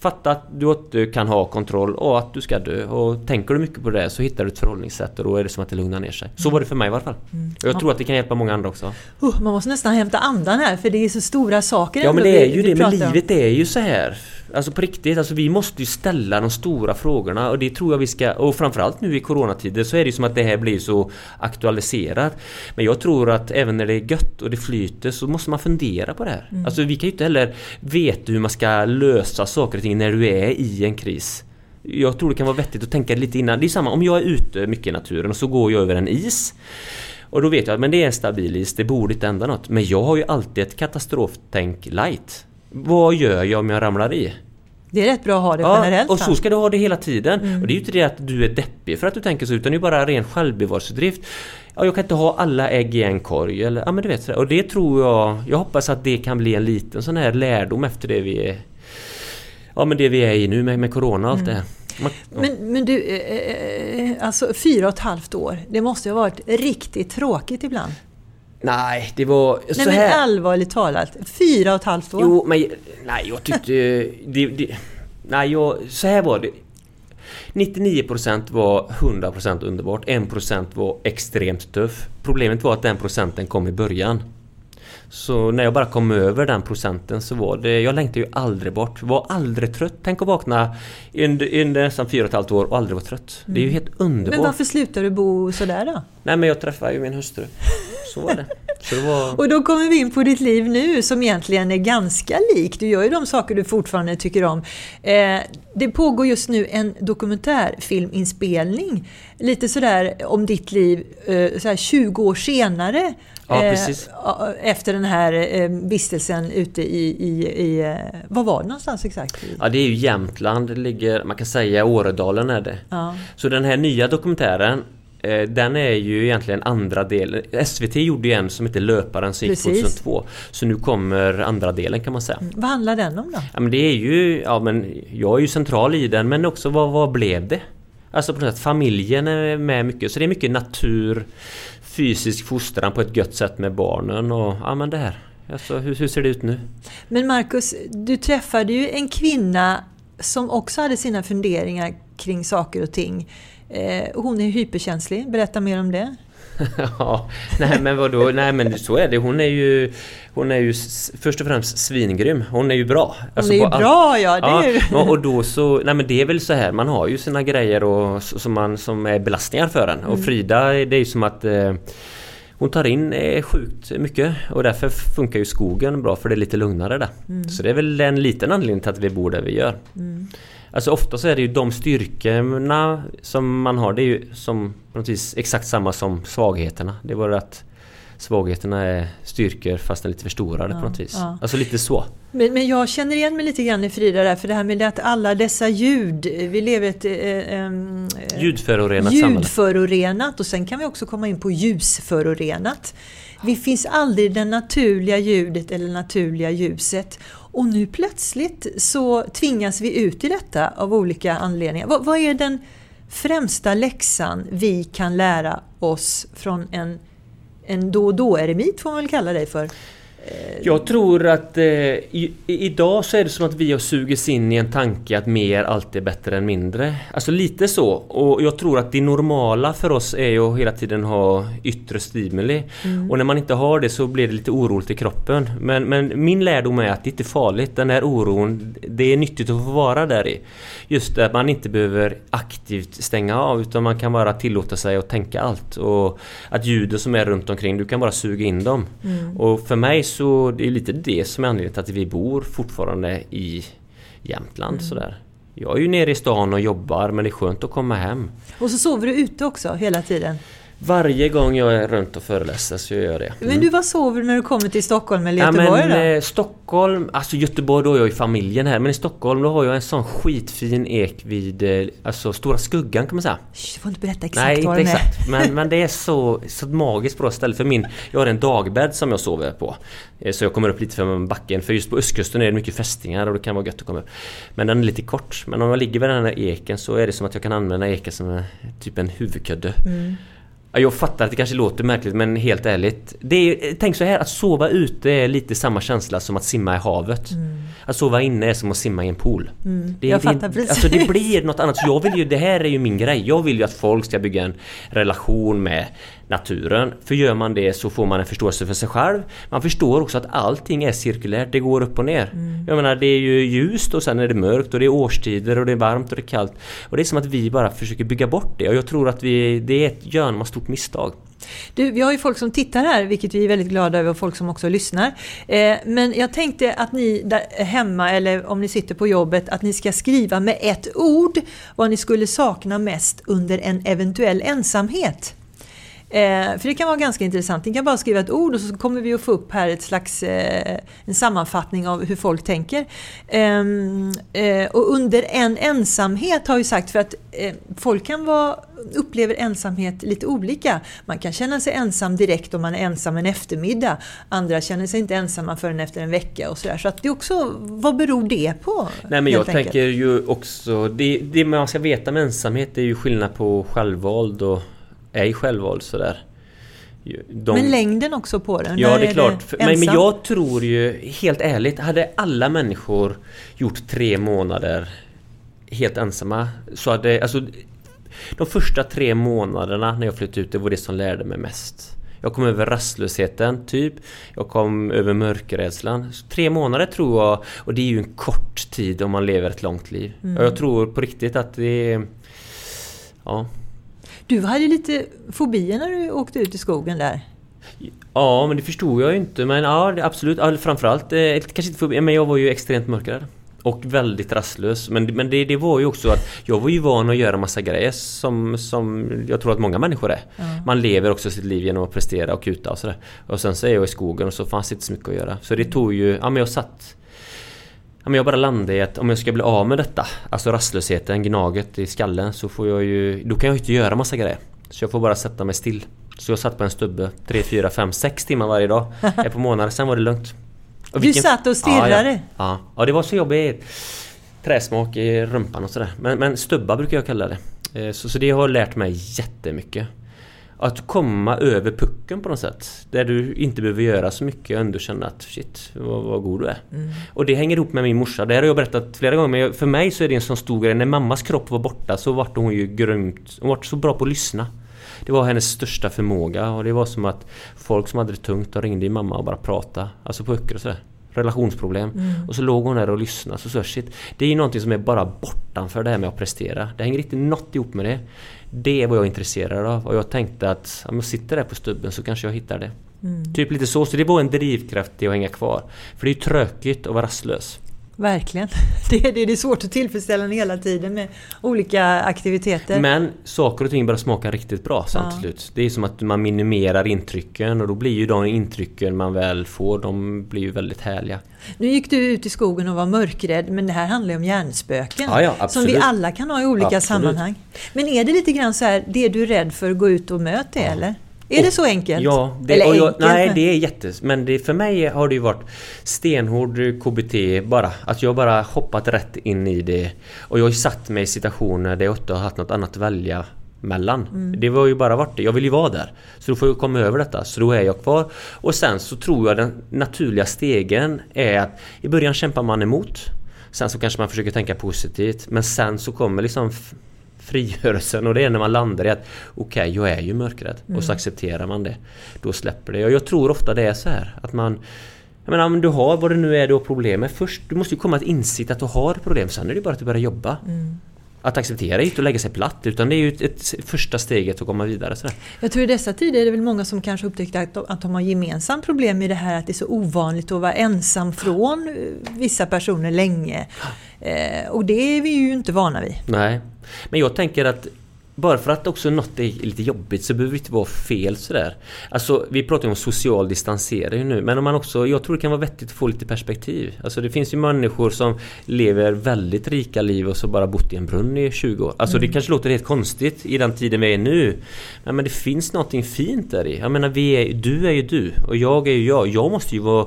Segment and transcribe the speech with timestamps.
[0.00, 2.84] Fatta att du inte kan ha kontroll och att du ska dö.
[2.84, 5.48] Och tänker du mycket på det så hittar du ett förhållningssätt och då är det
[5.48, 6.30] som att det lugnar ner sig.
[6.36, 7.14] Så var det för mig i alla fall.
[7.32, 7.54] Mm.
[7.62, 8.86] Och jag tror att det kan hjälpa många andra också.
[9.22, 12.04] Uh, man måste nästan hämta andan här för det är så stora saker.
[12.04, 14.18] Ja men det är ju det, men livet är ju så här.
[14.54, 17.98] Alltså på riktigt, alltså vi måste ju ställa de stora frågorna och det tror jag
[17.98, 18.32] vi ska...
[18.32, 22.36] Och framförallt nu i coronatider så är det som att det här blir så aktualiserat.
[22.74, 25.58] Men jag tror att även när det är gött och det flyter så måste man
[25.58, 26.48] fundera på det här.
[26.52, 26.64] Mm.
[26.64, 30.12] Alltså vi kan ju inte heller veta hur man ska lösa saker och ting när
[30.12, 31.44] du är i en kris.
[31.82, 33.60] Jag tror det kan vara vettigt att tänka lite innan.
[33.60, 35.94] Det är samma om jag är ute mycket i naturen och så går jag över
[35.94, 36.54] en is.
[37.20, 39.68] Och då vet jag att det är en stabil is, det borde inte hända något.
[39.68, 42.46] Men jag har ju alltid ett katastroftänk light.
[42.84, 44.34] Vad gör jag om jag ramlar i?
[44.90, 46.10] Det är rätt bra att ha det ja, generellt.
[46.10, 47.40] och så ska du ha det hela tiden.
[47.40, 47.60] Mm.
[47.60, 49.54] Och det är ju inte det att du är deppig för att du tänker så
[49.54, 51.20] utan det är bara ren självbevarelsedrift.
[51.74, 54.22] Ja, jag kan inte ha alla ägg i en korg eller ja men du vet
[54.22, 57.32] så Och det tror jag Jag hoppas att det kan bli en liten sån här
[57.32, 58.58] lärdom efter det vi
[59.74, 61.54] Ja men det vi är i nu med, med Corona och allt Mm.
[61.54, 61.64] det här.
[62.02, 62.40] Man, ja.
[62.40, 66.20] Men, men du, eh, eh, alltså fyra och ett halvt år, det måste ju ha
[66.20, 67.92] varit riktigt tråkigt ibland.
[68.66, 70.18] Nej, det var Nej så men här.
[70.18, 72.20] allvarligt talat, fyra och ett halvt år.
[72.22, 72.64] Jo, men
[73.06, 73.72] nej, jag tyckte...
[74.26, 74.76] det, det,
[75.28, 76.50] nej, jag, så här var det.
[77.52, 80.04] 99% var 100% underbart.
[80.04, 82.06] 1% var extremt tuff.
[82.22, 84.22] Problemet var att den procenten kom i början.
[85.10, 87.80] Så när jag bara kom över den procenten så var det...
[87.80, 89.02] Jag längtade ju aldrig bort.
[89.02, 89.94] Var aldrig trött.
[90.02, 90.76] Tänk att vakna
[91.14, 93.42] under, under nästan 4,5 år och aldrig vara trött.
[93.46, 94.34] Det är ju helt underbart.
[94.34, 96.02] men varför slutar du bo sådär då?
[96.22, 97.44] Nej men jag träffade ju min hustru.
[98.16, 98.46] Så var det.
[98.82, 99.40] Så det var...
[99.40, 102.80] Och då kommer vi in på ditt liv nu som egentligen är ganska likt.
[102.80, 104.62] Du gör ju de saker du fortfarande tycker om.
[105.02, 105.38] Eh,
[105.74, 109.08] det pågår just nu en dokumentärfilminspelning.
[109.38, 113.14] Lite sådär om ditt liv eh, sådär 20 år senare.
[113.48, 114.08] Ja, eh, precis.
[114.62, 117.80] efter den här eh, vistelsen ute i, i, i...
[117.80, 117.94] eh,
[118.28, 119.36] Var var det någonstans exakt?
[119.60, 122.78] Ja det är ju Jämtland, det ligger, man kan säga Åredalen är det.
[122.90, 123.14] Ja.
[123.36, 124.82] Så den här nya dokumentären
[125.48, 127.42] den är ju egentligen andra delen.
[127.64, 129.82] SVT gjorde ju en som heter Löparen som gick Precis.
[129.82, 130.26] 2002.
[130.50, 132.38] Så nu kommer andra delen kan man säga.
[132.54, 133.38] Vad handlar den om då?
[133.54, 136.70] Ja men det är ju, ja men jag är ju central i den men också
[136.70, 137.60] vad, vad blev det?
[138.10, 141.26] Alltså på något sätt familjen är med mycket så det är mycket natur
[141.82, 145.18] Fysisk fostran på ett gött sätt med barnen och ja men det här
[145.52, 146.60] Alltså hur, hur ser det ut nu?
[147.08, 149.84] Men Marcus, du träffade ju en kvinna
[150.20, 153.28] som också hade sina funderingar kring saker och ting.
[153.68, 156.16] Eh, hon är hyperkänslig, berätta mer om det.
[156.98, 157.30] Ja,
[157.60, 159.16] nej men vadå, nej men så är det.
[159.16, 159.92] Hon är ju
[160.34, 160.72] Hon är ju
[161.20, 162.44] först och främst svingrym.
[162.50, 163.16] Hon är ju bra.
[163.34, 164.80] Alltså, Hon är ju bra ja, det är ju...
[164.92, 167.42] Ja, och då så, nej men det är väl så här, man har ju sina
[167.42, 169.98] grejer och, som, man, som är belastningar för en.
[169.98, 170.10] Mm.
[170.10, 171.74] Och Frida, det är ju som att eh,
[172.58, 176.36] hon tar in eh, sjukt mycket och därför funkar ju skogen bra för det är
[176.36, 177.08] lite lugnare där.
[177.28, 177.48] Mm.
[177.48, 179.74] Så det är väl en liten anledning till att vi bor där vi gör.
[180.70, 184.74] Alltså ofta så är det ju de styrkorna som man har, det är ju som
[184.92, 186.96] på något vis exakt samma som svagheterna.
[187.02, 187.64] Det var att
[188.18, 191.14] svagheterna är styrkor fast är lite förstorade Ja, på något vis.
[191.14, 191.38] ja.
[191.40, 192.04] Alltså lite så.
[192.30, 194.82] Men, men jag känner igen mig lite grann i Frida där, för det här med
[194.82, 197.04] att alla dessa ljud, vi lever i ett...
[197.04, 202.94] Eh, ehm, eh, Ljudförorenat ljudförorenat och sen kan vi också komma in på ljusförorenat.
[203.44, 207.18] Vi finns aldrig det naturliga ljudet eller naturliga ljuset.
[207.56, 211.86] Och nu plötsligt så tvingas vi ut i detta av olika anledningar.
[211.86, 212.58] Vad, vad är den
[213.08, 216.98] främsta läxan vi kan lära oss från en,
[217.66, 219.70] en då och då-eremit får man väl kalla dig för?
[220.62, 224.52] Jag tror att eh, i, idag så är det som att vi har sugits in
[224.52, 226.94] i en tanke att mer alltid är bättre än mindre.
[227.12, 227.88] Alltså lite så.
[227.90, 232.00] Och jag tror att det normala för oss är ju att hela tiden ha yttre
[232.00, 232.62] stimuli.
[233.10, 235.50] Och när man inte har det så blir det lite oroligt i kroppen.
[235.60, 237.76] Men, men min lärdom är att det inte är farligt.
[237.76, 240.40] Den här oron, det är nyttigt att få vara där i.
[240.88, 245.08] Just att man inte behöver aktivt stänga av utan man kan bara tillåta sig att
[245.08, 245.76] tänka allt.
[245.76, 246.18] Och
[246.48, 248.86] att ljuden som är runt omkring, du kan bara suga in dem.
[249.38, 252.40] Och för mig så det är lite det som är anledningen till att vi bor
[252.40, 253.64] fortfarande i
[254.22, 255.22] Jämtland sådär.
[255.54, 258.30] Jag är ju nere i stan och jobbar men det är skönt att komma hem.
[258.58, 260.36] Och så sover du ute också hela tiden.
[260.78, 263.32] Varje gång jag är runt och föreläser så gör jag det.
[263.40, 265.96] Men du, vad sover du när du kommer till Stockholm eller Ja, Göteborg men, då?
[265.96, 269.64] eh, Stockholm, alltså Göteborg då har jag ju familjen här men i Stockholm då har
[269.64, 273.38] jag en sån skitfin ek vid eh, alltså Stora Skuggan kan man säga.
[273.74, 275.06] Du får inte berätta exakt Nej var inte den är.
[275.08, 278.40] exakt men, men det är så, så magiskt bra ställe för min Jag har en
[278.40, 279.76] dagbädd som jag sover på.
[280.20, 282.74] Eh, Så jag kommer upp lite för backen för just på östkusten är det mycket
[282.74, 284.08] fästingar och det kan vara gött att komma upp.
[284.54, 287.06] Men den är lite kort men om jag ligger vid den här eken så är
[287.06, 288.42] det som att jag kan använda eken som en,
[288.80, 289.74] typ en huvudkudde.
[289.86, 290.16] Mm.
[290.76, 293.14] Ja, Jag fattar att det kanske låter märkligt men helt ärligt.
[293.20, 296.74] Det är, tänk så här att sova ute är lite samma känsla som att simma
[296.74, 297.30] i havet.
[297.84, 299.50] Att sova inne är som att simma i en pool.
[299.62, 299.94] Det, Mm.
[300.00, 300.70] Jag fattar det, precis.
[300.70, 301.76] Alltså det blir något annat.
[301.76, 303.22] Så jag vill ju, det här är ju min grej.
[303.26, 304.54] Jag vill ju att folk ska bygga en
[304.88, 305.86] relation med
[306.28, 306.94] naturen.
[307.04, 309.22] För gör man det så får man en förståelse för sig själv.
[309.50, 311.52] Man förstår också att allting är cirkulärt.
[311.52, 312.30] Det går upp och ner.
[312.32, 312.64] Mm.
[312.66, 315.58] Jag menar det är ju ljust och sen är det mörkt och det är årstider
[315.58, 316.52] och det är varmt och det är kallt.
[316.84, 318.68] Och det är som att vi bara försöker bygga bort det.
[318.68, 321.12] Och jag tror att vi, det är ett görnma stort misstag.
[321.74, 324.16] Du, vi har ju folk som tittar här, vilket vi är väldigt glada över, och
[324.16, 325.06] folk som också lyssnar.
[325.48, 329.62] Eh, men jag tänkte att ni där hemma, eller om ni sitter på jobbet, att
[329.62, 331.38] ni ska skriva med ett ord
[331.76, 335.34] vad ni skulle sakna mest under en eventuell ensamhet.
[336.10, 337.64] Eh, för det kan vara ganska intressant.
[337.64, 339.82] Ni kan bara skriva ett ord och så kommer vi att få upp här ett
[339.82, 342.86] slags eh, en sammanfattning av hur folk tänker.
[343.28, 348.56] Ehm, eh, och under en ensamhet har jag sagt för att eh, folk kan vara,
[348.94, 350.80] upplever ensamhet lite olika.
[351.06, 353.96] Man kan känna sig ensam direkt om man är ensam en eftermiddag.
[354.28, 356.78] Andra känner sig inte ensamma förrän efter en vecka och sådär.
[356.78, 358.88] Så att det är också, vad beror det på?
[359.08, 362.94] Nej men jag tänker ju också, det, det man ska veta med ensamhet är ju
[362.94, 364.62] skillnad på självvald och
[365.16, 366.24] ej självvald sådär.
[367.28, 367.54] De...
[367.54, 368.78] Men längden också på den?
[368.78, 369.50] Ja, det är klart.
[369.50, 373.18] Det men, men jag tror ju, helt ärligt, hade alla människor
[373.56, 374.88] gjort tre månader
[375.70, 377.42] helt ensamma så hade, alltså
[378.36, 381.92] de första tre månaderna när jag flyttade ut, det var det som lärde mig mest.
[382.20, 383.94] Jag kom över rastlösheten, typ.
[384.34, 386.12] Jag kom över mörkrädslan.
[386.28, 389.62] Tre månader tror jag, och det är ju en kort tid om man lever ett
[389.62, 390.12] långt liv.
[390.22, 390.36] Mm.
[390.36, 392.06] Och jag tror på riktigt att det är...
[393.24, 393.46] Ja,
[394.26, 397.20] du hade lite fobier när du åkte ut i skogen där.
[398.14, 399.44] Ja, men det förstod jag ju inte.
[399.44, 400.38] Men ja, absolut.
[400.38, 403.24] Ja, framförallt, eh, kanske inte fobi, men jag var ju extremt mörkrädd.
[403.62, 404.90] Och väldigt rastlös.
[404.90, 407.60] Men, men det, det, var ju också att jag var ju van att göra massa
[407.60, 410.20] grejer som, som jag tror att många människor är.
[410.36, 410.64] Mm.
[410.66, 412.96] Man lever också sitt liv genom att prestera och kuta och sådär.
[413.26, 415.14] Och sen så är jag i skogen och så fanns det inte så mycket att
[415.14, 415.38] göra.
[415.42, 416.96] Så det tog ju, ja men jag satt
[418.10, 421.22] men jag bara landade i att om jag ska bli av med detta, alltså rastlösheten,
[421.22, 423.24] gnaget i skallen, så får jag ju...
[423.24, 424.38] Då kan jag ju inte göra massa grejer.
[424.70, 425.84] Så jag får bara sätta mig still.
[426.18, 428.92] Så jag satt på en stubbe 3, 4, 5, 6 timmar varje dag.
[429.26, 430.34] Ett på månader, sen var det lugnt.
[430.92, 431.22] Och vilken...
[431.22, 432.10] Du satt och stirrade?
[432.10, 432.18] Ja, ja.
[432.36, 432.58] ja.
[432.76, 433.64] ja det var så jobbigt.
[434.44, 435.92] Träsmak i rumpan och sådär.
[436.00, 437.38] Men, men stubba brukar jag kalla det.
[437.86, 439.86] Eh, så, så det har lärt mig jättemycket.
[440.58, 442.86] Att komma över pucken på något sätt.
[442.90, 446.40] Där du inte behöver göra så mycket och ändå känna att shit, vad, vad god
[446.40, 446.58] du är.
[446.72, 446.90] Mm.
[447.12, 448.24] Och det hänger ihop med min morsa.
[448.24, 450.36] Det här har jag berättat flera gånger men för mig så är det en sån
[450.36, 450.74] stor grej.
[450.74, 453.38] När mammas kropp var borta så var hon ju grymt...
[453.40, 454.46] Hon var så bra på att lyssna.
[455.06, 458.52] Det var hennes största förmåga och det var som att folk som hade det tungt,
[458.52, 459.88] de ringde i mamma och bara pratade.
[460.02, 460.82] Alltså puckar och sådär
[461.16, 461.90] relationsproblem.
[461.90, 462.28] Mm.
[462.28, 463.38] Och så låg hon där och lyssnade.
[463.38, 466.16] Så sa shit, det är ju någonting som är bara bortanför det här med att
[466.16, 466.70] prestera.
[466.76, 468.00] Det hänger inte något ihop med det.
[468.58, 469.86] Det är vad jag är intresserad av.
[469.86, 472.70] Och jag tänkte att om jag sitter där på stubben så kanske jag hittar det.
[473.02, 473.34] Mm.
[473.34, 473.86] Typ lite så.
[473.86, 475.62] Så det var en drivkraft i att hänga kvar.
[475.96, 477.60] För det är ju tråkigt att vara rastlös.
[477.96, 478.48] Verkligen.
[478.90, 481.08] Det är, det är svårt att tillfredsställa en hela tiden med
[481.40, 482.80] olika aktiviteter.
[482.80, 485.10] Men saker och ting börjar smaka riktigt bra sen ja.
[485.10, 485.52] till slut.
[485.54, 489.46] Det är som att man minimerar intrycken och då blir ju de intrycken man väl
[489.46, 491.20] får, de blir ju väldigt härliga.
[491.58, 494.24] Nu gick du ut i skogen och var mörkrädd men det här handlar ju om
[494.24, 495.08] hjärnspöken.
[495.10, 496.84] Ja, ja, som vi alla kan ha i olika absolut.
[496.84, 497.34] sammanhang.
[497.72, 500.20] Men är det lite grann så här, det du är rädd för, gå ut och
[500.20, 500.94] möta det eller?
[501.28, 502.02] Är och, det så enkelt?
[502.02, 504.02] Ja, det, Eller jag, nej det är jättes...
[504.02, 505.42] Men det, för mig har det ju varit
[505.84, 507.72] stenhård KBT bara.
[507.84, 509.90] Att jag bara hoppat rätt in i det.
[510.20, 512.70] Och jag har ju satt mig i situationer där jag inte har haft något annat
[512.70, 513.24] att välja
[513.60, 514.06] mellan.
[514.06, 514.40] Mm.
[514.40, 515.22] Det var ju bara varit det.
[515.22, 515.92] Jag vill ju vara där.
[516.18, 517.24] Så då får jag komma över detta.
[517.24, 518.10] Så då är jag kvar.
[518.14, 523.00] Och sen så tror jag den naturliga stegen är att i början kämpar man emot.
[523.50, 525.26] Sen så kanske man försöker tänka positivt.
[525.30, 526.50] Men sen så kommer liksom
[527.26, 530.56] frigörelsen och det är när man landar i att okej, okay, jag är ju mörkrädd.
[530.66, 530.76] Mm.
[530.76, 530.96] Och så mm.
[530.96, 531.76] accepterar man det.
[532.22, 532.84] Då släpper det.
[532.84, 534.58] Och jag tror ofta det är så här att man
[535.26, 537.10] jag menar, om du har vad det nu är du har problem med.
[537.10, 539.28] Först, du måste ju komma till insikt att du har problem.
[539.28, 540.36] Sen är det bara att du börjar jobba.
[540.46, 540.80] Mm.
[541.22, 544.40] Att acceptera inte att lägga sig platt utan det är ju ett, ett första steget
[544.40, 544.96] att komma vidare.
[544.96, 545.16] Sådär.
[545.40, 547.94] Jag tror i dessa tider är det väl många som kanske upptäckt att, att de
[547.94, 551.76] har gemensamt problem med det här att det är så ovanligt att vara ensam från
[552.10, 553.46] vissa personer länge.
[554.00, 555.94] Eh, och det är vi ju inte vana vid.
[556.06, 556.40] Nej,
[556.90, 557.66] men jag tänker att
[558.16, 561.56] bara för att också något är lite jobbigt så behöver det inte vara fel sådär.
[561.90, 565.22] Alltså vi pratar ju om social distansering nu men om man också, jag tror det
[565.22, 566.74] kan vara vettigt att få lite perspektiv.
[566.84, 570.76] Alltså det finns ju människor som lever väldigt rika liv och så bara bott i
[570.76, 571.74] en brunn i 20 år.
[571.76, 572.06] Alltså mm.
[572.06, 574.36] det kanske låter helt konstigt i den tiden vi är nu.
[574.84, 576.58] Men, men det finns någonting fint där i.
[576.58, 579.08] Jag menar vi är, du är ju du och jag är ju jag.
[579.08, 579.86] Jag måste ju vara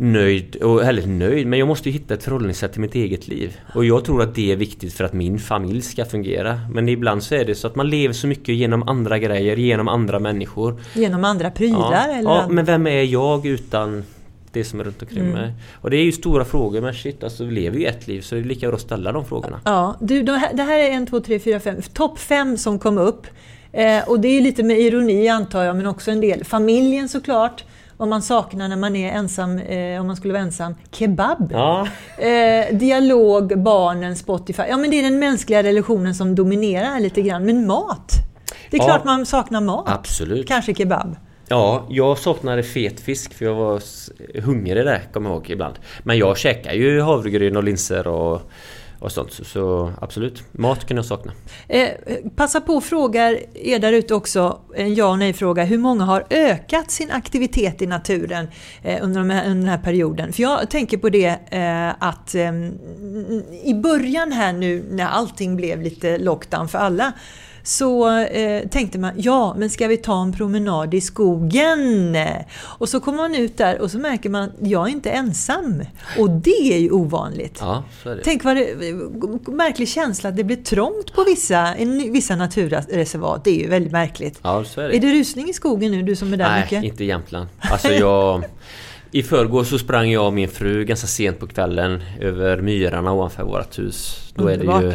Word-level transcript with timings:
nöjd, 0.00 0.56
och, 0.56 0.84
eller 0.84 1.06
nöjd, 1.06 1.46
men 1.46 1.58
jag 1.58 1.68
måste 1.68 1.88
ju 1.88 1.92
hitta 1.92 2.14
ett 2.14 2.22
förhållningssätt 2.22 2.72
till 2.72 2.80
mitt 2.80 2.94
eget 2.94 3.28
liv. 3.28 3.56
Och 3.74 3.84
jag 3.84 4.04
tror 4.04 4.22
att 4.22 4.34
det 4.34 4.52
är 4.52 4.56
viktigt 4.56 4.92
för 4.92 5.04
att 5.04 5.12
min 5.12 5.38
familj 5.38 5.82
ska 5.82 6.04
fungera. 6.04 6.60
Men 6.72 6.88
ibland 6.88 7.22
så 7.22 7.34
är 7.34 7.44
det 7.44 7.54
så 7.54 7.66
att 7.66 7.76
man 7.76 7.90
lever 7.90 8.14
så 8.14 8.26
mycket 8.26 8.54
genom 8.54 8.88
andra 8.88 9.18
grejer, 9.18 9.56
genom 9.56 9.88
andra 9.88 10.18
människor. 10.18 10.80
Genom 10.94 11.24
andra 11.24 11.50
prylar? 11.50 11.92
Ja, 11.92 12.14
eller 12.14 12.30
ja 12.30 12.48
men 12.48 12.64
vem 12.64 12.86
är 12.86 13.02
jag 13.02 13.46
utan 13.46 14.04
det 14.52 14.64
som 14.64 14.80
är 14.80 14.84
runt 14.84 15.02
omkring 15.02 15.18
mm. 15.18 15.32
mig. 15.32 15.52
Och 15.74 15.90
det 15.90 15.96
är 15.96 16.04
ju 16.04 16.12
stora 16.12 16.44
frågor 16.44 16.80
men 16.80 16.94
shit, 16.94 17.24
alltså 17.24 17.44
vi 17.44 17.50
lever 17.54 17.78
ju 17.78 17.86
ett 17.86 18.08
liv 18.08 18.20
så 18.20 18.34
det 18.34 18.40
är 18.40 18.44
lika 18.44 18.66
bra 18.66 18.76
att 18.76 18.82
ställa 18.82 19.12
de 19.12 19.24
frågorna. 19.24 19.60
Ja, 19.64 19.96
du, 20.00 20.22
det 20.22 20.62
här 20.62 20.78
är 20.78 20.90
en, 20.90 21.06
två, 21.06 21.20
tre, 21.20 21.38
fyra, 21.38 21.60
fem, 21.60 21.76
topp 21.92 22.18
fem 22.18 22.56
som 22.56 22.78
kom 22.78 22.98
upp. 22.98 23.26
Eh, 23.72 24.08
och 24.08 24.20
det 24.20 24.28
är 24.28 24.40
lite 24.40 24.62
med 24.62 24.80
ironi 24.80 25.28
antar 25.28 25.64
jag, 25.64 25.76
men 25.76 25.86
också 25.86 26.10
en 26.10 26.20
del. 26.20 26.44
Familjen 26.44 27.08
såklart 27.08 27.64
vad 28.00 28.08
man 28.08 28.22
saknar 28.22 28.68
när 28.68 28.76
man 28.76 28.96
är 28.96 29.12
ensam, 29.12 29.58
eh, 29.58 30.00
om 30.00 30.06
man 30.06 30.16
skulle 30.16 30.32
vara 30.32 30.42
ensam. 30.42 30.74
Kebab! 30.90 31.50
Ja. 31.52 31.88
Eh, 32.18 32.76
dialog, 32.76 33.62
barnen, 33.62 34.16
Spotify. 34.16 34.62
Ja 34.68 34.76
men 34.76 34.90
det 34.90 34.98
är 34.98 35.02
den 35.02 35.18
mänskliga 35.18 35.62
relationen 35.62 36.14
som 36.14 36.34
dominerar 36.34 37.00
lite 37.00 37.22
grann. 37.22 37.44
Men 37.44 37.66
mat! 37.66 38.12
Det 38.70 38.76
är 38.76 38.80
ja, 38.80 38.86
klart 38.86 39.04
man 39.04 39.26
saknar 39.26 39.60
mat. 39.60 39.84
Absolut. 39.88 40.48
Kanske 40.48 40.74
kebab. 40.74 41.16
Ja, 41.48 41.86
jag 41.88 42.18
saknade 42.18 42.62
fet 42.62 43.00
fisk 43.00 43.34
för 43.34 43.44
jag 43.44 43.54
var 43.54 43.82
hungrig 44.40 44.84
där, 44.84 45.02
kommer 45.12 45.30
jag 45.30 45.36
ihåg 45.36 45.50
ibland. 45.50 45.74
Men 46.02 46.18
jag 46.18 46.38
käkar 46.38 46.72
ju 46.72 47.00
havregryn 47.00 47.56
och 47.56 47.64
linser 47.64 48.06
och 48.06 48.50
och 49.00 49.12
sånt. 49.12 49.32
Så, 49.32 49.44
så 49.44 49.92
absolut, 50.00 50.42
mat 50.52 50.86
kan 50.86 50.96
jag 50.96 51.06
sakna. 51.06 51.32
Eh, 51.68 51.88
passa 52.36 52.60
på 52.60 52.76
att 52.76 52.84
fråga 52.84 53.38
er 53.54 53.78
där 53.78 53.92
ute 53.92 54.14
också, 54.14 54.60
en 54.74 54.94
ja 54.94 55.10
och 55.10 55.18
nej 55.18 55.32
fråga. 55.32 55.64
Hur 55.64 55.78
många 55.78 56.04
har 56.04 56.26
ökat 56.30 56.90
sin 56.90 57.10
aktivitet 57.10 57.82
i 57.82 57.86
naturen 57.86 58.48
eh, 58.82 59.04
under, 59.04 59.20
de 59.20 59.30
här, 59.30 59.44
under 59.44 59.58
den 59.58 59.68
här 59.68 59.84
perioden? 59.84 60.32
För 60.32 60.42
jag 60.42 60.70
tänker 60.70 60.96
på 60.96 61.08
det 61.08 61.38
eh, 61.50 62.08
att 62.08 62.34
eh, 62.34 62.52
i 63.64 63.80
början 63.82 64.32
här 64.32 64.52
nu 64.52 64.84
när 64.90 65.06
allting 65.06 65.56
blev 65.56 65.82
lite 65.82 66.18
lockdown 66.18 66.68
för 66.68 66.78
alla 66.78 67.12
så 67.62 68.18
eh, 68.18 68.68
tänkte 68.68 68.98
man, 68.98 69.12
ja 69.16 69.54
men 69.58 69.70
ska 69.70 69.88
vi 69.88 69.96
ta 69.96 70.22
en 70.22 70.32
promenad 70.32 70.94
i 70.94 71.00
skogen? 71.00 72.16
Och 72.62 72.88
så 72.88 73.00
kommer 73.00 73.18
man 73.18 73.34
ut 73.34 73.58
där 73.58 73.80
och 73.80 73.90
så 73.90 73.98
märker 73.98 74.30
man, 74.30 74.52
jag 74.60 74.88
är 74.88 74.92
inte 74.92 75.10
ensam. 75.10 75.82
Och 76.18 76.30
det 76.30 76.74
är 76.74 76.78
ju 76.78 76.90
ovanligt. 76.90 77.58
Ja, 77.60 77.84
är. 78.04 78.20
Tänk 78.24 78.44
vad 78.44 78.56
det, 78.56 78.74
märklig 79.46 79.88
känsla 79.88 80.28
att 80.28 80.36
det 80.36 80.44
blir 80.44 80.56
trångt 80.56 81.12
på 81.14 81.24
vissa, 81.24 81.74
vissa 82.10 82.36
naturreservat. 82.36 83.44
Det 83.44 83.50
är 83.50 83.62
ju 83.62 83.68
väldigt 83.68 83.92
märkligt. 83.92 84.38
Ja, 84.42 84.64
är 84.76 84.88
det. 84.88 84.96
Är 84.96 85.00
det 85.00 85.12
rusning 85.12 85.48
i 85.48 85.52
skogen 85.52 85.92
nu, 85.92 86.02
du 86.02 86.16
som 86.16 86.32
är 86.32 86.36
där 86.36 86.50
Nej, 86.50 86.62
mycket? 86.62 86.84
inte 86.84 87.04
i 87.04 87.06
Jämtland. 87.06 87.48
Alltså 87.58 87.88
jag... 87.88 88.44
I 89.12 89.22
förrgår 89.22 89.64
så 89.64 89.78
sprang 89.78 90.10
jag 90.10 90.26
och 90.26 90.32
min 90.32 90.48
fru 90.48 90.84
ganska 90.84 91.06
sent 91.06 91.38
på 91.38 91.46
kvällen 91.46 92.02
över 92.20 92.60
myrarna 92.60 93.12
ovanför 93.12 93.42
vårt 93.42 93.78
hus. 93.78 94.30
Då 94.34 94.48
är 94.48 94.56
det 94.56 94.64
ju. 94.64 94.92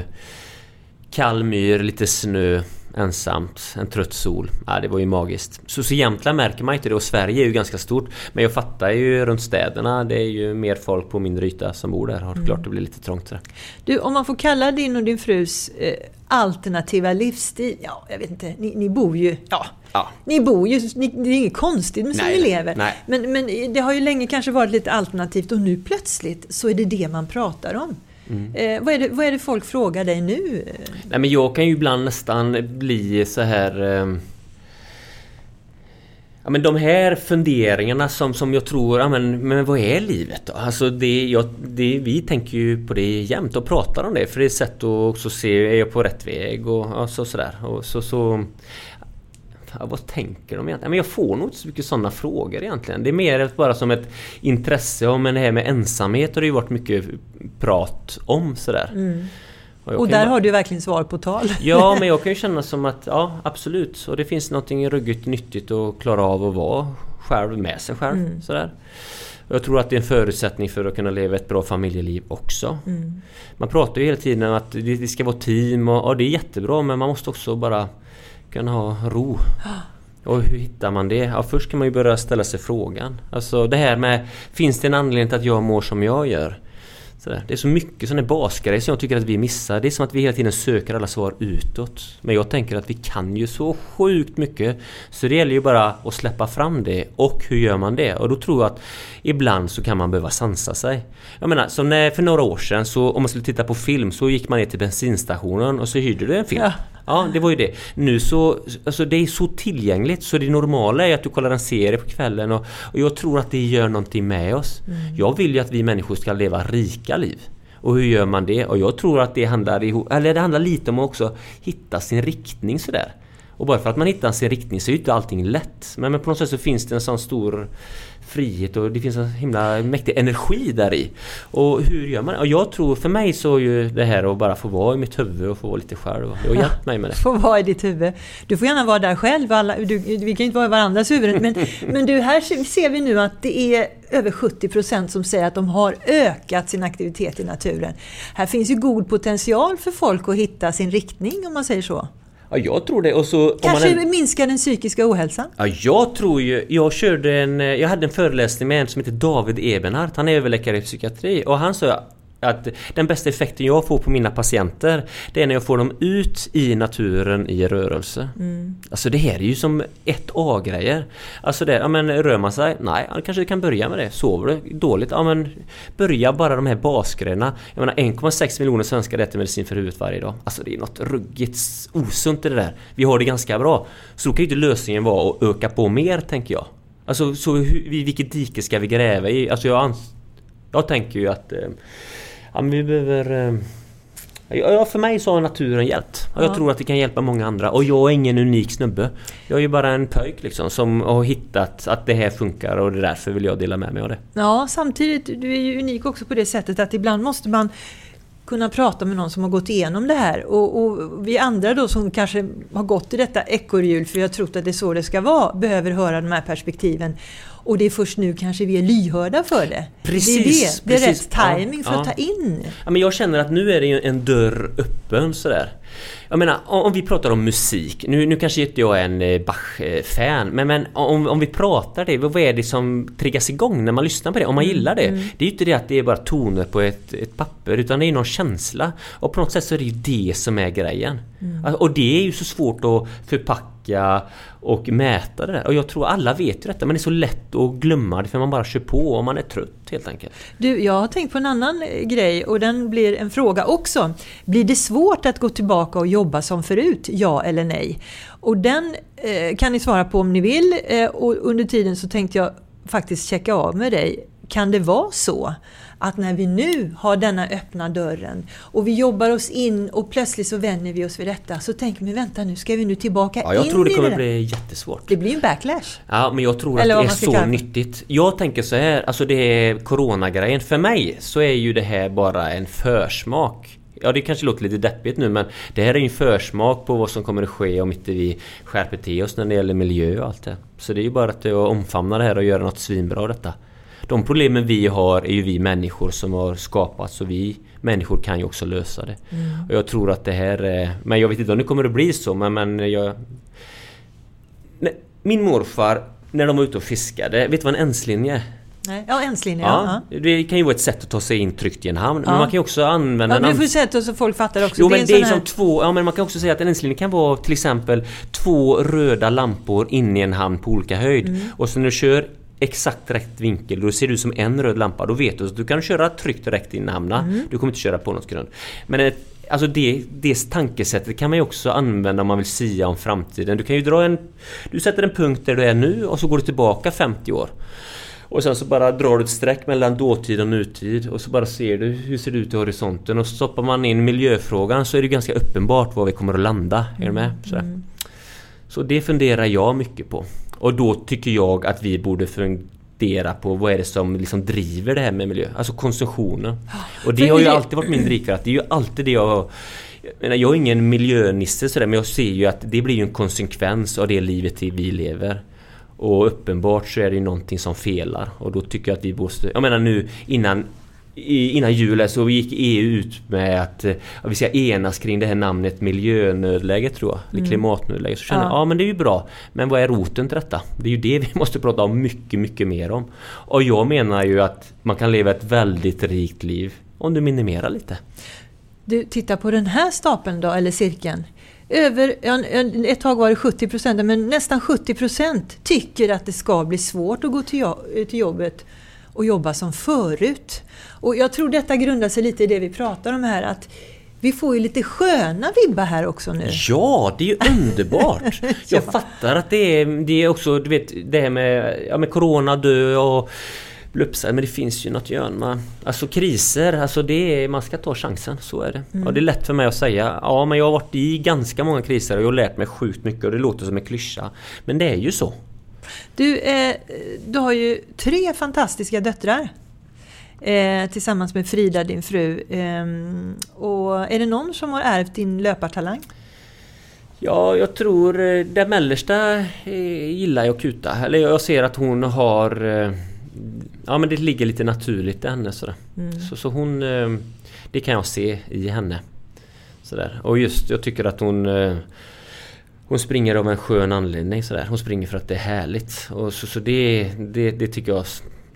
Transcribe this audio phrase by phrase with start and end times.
[1.15, 2.62] Kall myr, lite snö,
[2.97, 4.51] ensamt, en trött sol.
[4.67, 5.62] Ja, det var ju magiskt.
[5.65, 8.10] Så, så Jämtland märker man inte det och Sverige är ju ganska stort.
[8.34, 11.91] Men jag fattar ju runt städerna, det är ju mer folk på mindre yta som
[11.91, 12.19] bor där.
[12.19, 13.39] Har klart det blir lite trångt där.
[13.86, 15.93] Du, om man får kalla din och din frus eh,
[16.28, 20.08] alternativa livsstil, ja, jag vet inte, ni, ni bor ju, ja, Ja.
[20.25, 22.75] ni bor ju, ni, det är inget konstigt med som ni lever.
[22.75, 22.93] nej.
[23.06, 26.73] Men, men det har ju länge kanske varit lite alternativt och nu plötsligt så är
[26.73, 27.95] det det man pratar om.
[28.30, 28.56] Mm.
[28.56, 30.66] Eh, vad, är det, vad är det folk frågar dig nu?
[31.10, 33.84] Nej men jag kan ju ibland nästan bli så här...
[33.84, 34.16] Eh,
[36.44, 40.42] ja men de här funderingarna som, som jag tror, ja men, men vad är livet
[40.46, 40.54] då?
[40.54, 44.40] Alltså det, jag, det, vi tänker ju på det jämt och pratar om det för
[44.40, 47.26] det är ett sätt att också se, är jag på rätt väg och ja, så,
[47.26, 47.56] sådär.
[47.64, 48.44] Och så, så,
[49.80, 50.80] ja, vad tänker de egentligen?
[50.82, 53.04] Ja, Men jag får nog inte så mycket sådana frågor egentligen.
[53.04, 54.08] Det är mer bara som ett
[54.42, 57.06] intresse om det här med ensamhet har det ju varit mycket
[57.60, 58.90] prat om sådär.
[59.86, 61.48] jag Och kan där bara- har du verkligen svar på tal.
[61.62, 64.06] Ja, men jag kan ju känna som att ja, absolut.
[64.08, 66.88] Och det finns någonting ruggigt nyttigt att klara av att vara
[67.20, 68.18] själv med sig själv.
[68.18, 68.42] Mm.
[68.42, 68.74] Sådär.
[69.48, 72.24] Och jag tror att det är en förutsättning för att kunna leva ett bra familjeliv
[72.28, 72.78] också.
[72.88, 73.22] Mm.
[73.58, 76.30] Man pratar ju hela tiden om att det, ska vara team och, och det är
[76.30, 77.88] jättebra men man måste också bara
[78.56, 79.39] kunna ha ro.
[80.24, 81.15] Och hur hittar man det?
[81.15, 83.22] Ja, först kan man ju börja ställa sig frågan.
[83.32, 86.60] Alltså det här med Finns det en anledning till att jag mår som jag gör?
[87.20, 87.44] Sådär.
[87.48, 89.80] Det är så mycket sådana basgrejer som jag tycker att vi missar.
[89.80, 92.02] Det är som att vi hela tiden söker alla svar utåt.
[92.22, 94.78] Men jag tänker att vi kan ju så sjukt mycket.
[95.10, 97.06] Så det gäller ju bara att släppa fram det.
[97.15, 98.15] Och hur gör man det?
[98.15, 98.80] Och då tror jag att
[99.22, 101.06] ibland så kan man behöva sansa sig.
[101.39, 104.12] Jag menar, som när, för några år sedan så om man skulle titta på film
[104.12, 106.62] så gick man ner till bensinstationen och så hyrde du en film.
[106.62, 106.72] Ja.
[107.06, 107.72] Ja, det var ju det.
[107.96, 111.60] Nu så, alltså det är så tillgängligt så det normala är att du kollar en
[111.60, 114.82] serie på kvällen och, och jag tror att det gör någonting med oss.
[115.18, 117.39] Jag vill ju att vi människor ska leva rika liv.
[117.86, 118.65] Och hur gör man det?
[118.65, 122.00] Och jag tror att det handlar, ihop, eller det handlar lite om att också hitta
[122.00, 123.12] sin riktning sådär.
[123.58, 125.96] Och bara för att man hittar sin riktning så är ju inte allting lätt.
[125.98, 127.70] Men, men på något sätt så finns det en sån stor
[128.28, 131.12] frihet och det finns en himla mäktig energi där i.
[131.52, 132.36] Och hur gör man?
[132.36, 134.98] Och jag tror, för mig så är ju det här att bara få vara i
[134.98, 136.38] mitt huvud och få vara lite själv.
[136.44, 137.16] Det har hjälpt mig med det.
[137.24, 138.14] Får vara i ditt huvud.
[138.48, 139.52] Du får gärna vara där själv.
[139.52, 141.42] Alla, du, vi kan ju inte vara i varandras huvuden.
[141.42, 141.56] Men,
[141.94, 145.56] men du, här ser vi nu att det är över 70 procent som säger att
[145.56, 147.94] de har ökat sin aktivitet i naturen.
[148.34, 152.08] Här finns ju god potential för folk att hitta sin riktning om man säger så.
[152.50, 153.14] Ja, jag tror det.
[153.14, 155.46] Och så, om Kanske man är, minska den psykiska ohälsan.
[155.58, 156.66] ja, jag tror ju...
[156.70, 157.60] Jag körde en...
[157.60, 160.18] Jag hade en föreläsning med en som heter David Ebenhardt.
[160.18, 161.44] Han är överläkare i psykiatri.
[161.46, 162.04] Och han sa
[162.50, 165.92] att den bästa effekten jag får på mina patienter Det är när jag får dem
[166.00, 168.30] ut i naturen i rörelse.
[168.92, 171.06] Alltså det här är ju som ett A-grejer.
[171.44, 172.78] Alltså det, ja men rör man sig?
[172.80, 174.10] Nej, kanske kan börja med det.
[174.10, 175.12] Sover du dåligt?
[175.12, 175.50] Ja men
[175.98, 177.54] börja bara de här basgrejerna.
[177.74, 180.34] Jag menar 1,6 miljoner svenskar äter medicin för huvudet varje dag.
[180.44, 181.58] Alltså det är något ruggigt
[181.92, 182.76] osunt i det där.
[182.96, 183.88] Vi har det ganska bra.
[184.16, 186.66] Så då kan ju inte lösningen vara att öka på mer tänker jag.
[187.06, 189.50] Alltså så hur, vilket dike ska vi gräva i?
[189.50, 189.94] Alltså jag,
[190.72, 191.60] jag tänker ju att eh,
[192.56, 193.48] ja, men vi behöver...
[194.50, 196.28] Eh, ja, för mig så har naturen hjälpt.
[196.36, 196.56] Och jag Ja.
[196.56, 197.72] tror att det kan hjälpa många andra.
[197.72, 199.10] Och jag är ingen unik snubbe.
[199.48, 202.91] Jag är ju bara en pöjk liksom som har hittat att det här funkar och
[202.91, 204.18] det är därför vill jag dela med mig av det.
[204.34, 207.70] Ja, samtidigt, du är ju unik också på det sättet att ibland måste man
[208.46, 210.46] kunna prata med någon som har gått igenom det här.
[210.46, 214.34] Och, och vi andra då som kanske har gått i detta ekorrhjul, för jag har
[214.34, 217.13] trott att det är så det ska vara, behöver höra de här perspektiven.
[217.65, 219.86] Och det är först nu kanske vi är lyhörda för det.
[220.04, 220.99] Precis, det är det.
[220.99, 221.23] Det är precis.
[221.23, 222.65] rätt timing för Ja, att ta in.
[222.86, 225.69] Ja, men jag känner att nu är det ju en dörr öppen sådär.
[226.30, 228.06] Jag menar, om om vi pratar om musik.
[228.08, 232.06] Nu, nu kanske inte jag är en eh, Bach-fan, men, men om, om vi pratar
[232.06, 234.46] det, vad är det som triggas igång när man lyssnar på det?
[234.46, 235.10] Om man gillar det.
[235.12, 238.00] Det är ju inte det att det är bara toner på ett, ett papper, utan
[238.00, 238.92] det är någon känsla.
[239.12, 241.20] Och på något sätt så är det ju det som är grejen.
[241.66, 244.22] Alltså, Och det är ju så svårt att förpacka
[244.62, 245.68] och mäta det där.
[245.68, 248.28] Och jag tror alla vet ju detta men det är så lätt att glömma det
[248.30, 250.34] för man bara kör på och man är trött helt enkelt.
[250.58, 254.13] Du, jag har tänkt på en annan eh, grej och den blir en fråga också.
[254.45, 257.10] Blir det svårt att gå tillbaka och jobba som förut?
[257.12, 258.00] Ja eller nej?
[258.28, 262.08] Och den eh, kan ni svara på om ni vill eh, och under tiden så
[262.08, 262.52] tänkte jag
[262.86, 264.28] faktiskt checka av med dig.
[264.48, 265.54] Kan det vara så
[265.98, 270.48] att när vi nu har denna öppna dörren och vi jobbar oss in och plötsligt
[270.48, 273.42] så vänjer vi oss vid detta så tänker vi vänta nu ska vi nu tillbaka
[273.44, 274.16] ja, jag in tror det kommer det.
[274.16, 275.04] bli jättesvårt.
[275.08, 276.00] Det blir en backlash.
[276.08, 278.04] Ja, men jag tror Eller att det är så kalla nyttigt.
[278.08, 280.60] Jag tänker så här, alltså det är coronagrejen.
[280.60, 283.80] För mig så är ju det här bara en försmak.
[284.02, 286.96] Ja, det kanske låter lite deppigt nu men det här är ju en försmak på
[286.96, 290.20] vad som kommer att ske om inte vi skärper till oss när det gäller miljö
[290.20, 290.58] och allt det.
[290.78, 293.54] Så det är ju bara att omfamna det här och göra något svinbra av detta.
[294.08, 298.39] De problemen vi har är ju vi människor som har skapat så vi människor kan
[298.39, 299.15] ju också lösa det.
[299.70, 300.91] Och jag tror att det här är...
[301.04, 303.13] Men jag vet inte om det kommer att bli så men, men jag...
[305.24, 308.41] Min morfar, när de var ute och fiskade, vet du vad en enslinje är?
[308.88, 309.06] Nej.
[309.08, 309.65] Ja, enslinje.
[309.65, 310.02] Ja.
[310.10, 312.24] Ja, det kan ju vara ett sätt att ta sig in tryggt i en hamn.
[312.26, 312.32] Ja.
[312.32, 314.76] Men man kan ju också använda Ja, men du får sätta så folk fattar också.
[314.82, 316.54] Jo men en det är sån som här- två, ja men man kan också säga
[316.54, 320.72] att en enslinje kan vara till exempel två röda lampor inne i en hamn på
[320.72, 321.28] olika höjd.
[321.28, 321.41] Mm.
[321.58, 322.28] Och så när du kör
[322.60, 325.06] exakt rätt vinkel, då ser du som en röd lampa.
[325.06, 327.26] Då vet du att du kan köra tryggt direkt i hamnen.
[327.26, 327.48] Mm.
[327.52, 328.48] Du kommer inte köra på något grund.
[328.88, 329.18] Men ett,
[329.50, 333.58] alltså det, det tankesättet kan man ju också använda om man vill sia om framtiden.
[333.58, 334.18] Du kan ju dra en...
[334.72, 337.50] Du sätter en punkt där du är nu och så går du tillbaka 50 år.
[338.30, 341.46] Och sen så bara drar du ett streck mellan dåtid och nutid och så bara
[341.46, 344.98] ser du hur ser det ut i horisonten och så stoppar man in miljöfrågan så
[344.98, 346.86] är det ganska uppenbart var vi kommer att landa.
[347.00, 347.32] Är du med?
[347.46, 347.82] Sådär.
[348.68, 350.26] Så det funderar jag mycket på.
[350.60, 354.96] Och då tycker jag att vi borde fundera på vad är det som liksom driver
[354.96, 355.48] det här med miljö?
[355.56, 356.56] Alltså konsumtionen.
[357.06, 358.44] Och det har ju alltid varit min drivkraft.
[358.44, 359.50] Det är ju alltid det jag...
[360.20, 363.98] Jag, är ingen miljönisse sådär men jag ser ju att det blir ju en konsekvens
[363.98, 365.41] av det livet vi lever.
[365.98, 369.13] Och uppenbart så är det ju någonting som felar och då tycker jag att vi
[369.13, 369.52] måste...
[369.54, 370.63] Jag menar nu innan
[371.17, 375.25] Innan jul så gick EU ut med att, eh, att vi ska enas kring det
[375.25, 377.19] här namnet miljönödläge tror jag.
[377.32, 378.15] Eller klimatnödläge.
[378.15, 378.56] Så känner jag, Ja.
[378.60, 379.28] ja men det är ju bra.
[379.54, 380.62] Men vad är roten till detta?
[380.78, 383.06] Det är ju det vi måste prata om mycket, mycket mer om.
[383.25, 387.69] Och jag menar ju att man kan leva ett väldigt rikt liv om du minimerar
[387.69, 387.97] lite.
[388.86, 391.23] Du, titta på den här stapeln då, eller cirkeln.
[391.69, 392.43] Över, ja,
[392.88, 396.78] ett tag var det 70 procent, men nästan 70 procent tycker att det ska bli
[396.78, 398.65] svårt att gå till jobbet
[399.15, 400.63] och jobba som förut.
[401.01, 403.69] Och jag tror detta grundar sig lite i det vi pratar om här, att
[404.19, 406.49] vi får ju lite sköna vibbar här också nu.
[406.69, 408.41] Ja, det är ju underbart!
[408.67, 412.10] Jag fattar att det är, det är också, du vet, det här med, ja, med
[412.10, 413.30] Corona, dö och
[413.91, 415.10] bli uppsagd, men det finns ju något.
[415.39, 419.06] Man, alltså kriser, alltså det är, man ska ta chansen, så är det.
[419.06, 421.63] Och det är lätt för mig att säga, ja men jag har varit i ganska
[421.63, 424.30] många kriser och jag har lärt mig sjukt mycket och det låter som en klyscha.
[424.65, 425.34] Men det är ju så.
[426.15, 426.76] Du, eh,
[427.28, 429.50] du har ju tre fantastiska döttrar.
[430.41, 432.43] Eh, tillsammans med Frida, din fru.
[432.50, 436.02] Ehm, och är det någon som har ärvt din löpartalang?
[437.19, 440.95] Ja, jag tror eh, det mellersta eh, gillar jag att kuta.
[441.06, 442.65] Eller jag ser att hon har...
[442.65, 442.91] eh,
[443.88, 445.76] Ja men det ligger lite naturligt i henne sådär.
[446.30, 446.84] Så, så hon...
[446.84, 447.15] eh,
[447.71, 449.00] Det kan jag se i henne.
[449.84, 450.19] Sådär.
[450.24, 451.45] Och just jag tycker att hon...
[452.88, 454.65] Hon springer av en skön anledning sådär.
[454.69, 456.10] Hon springer för att det är härligt.
[456.12, 458.06] Och så, så det, det, det tycker jag...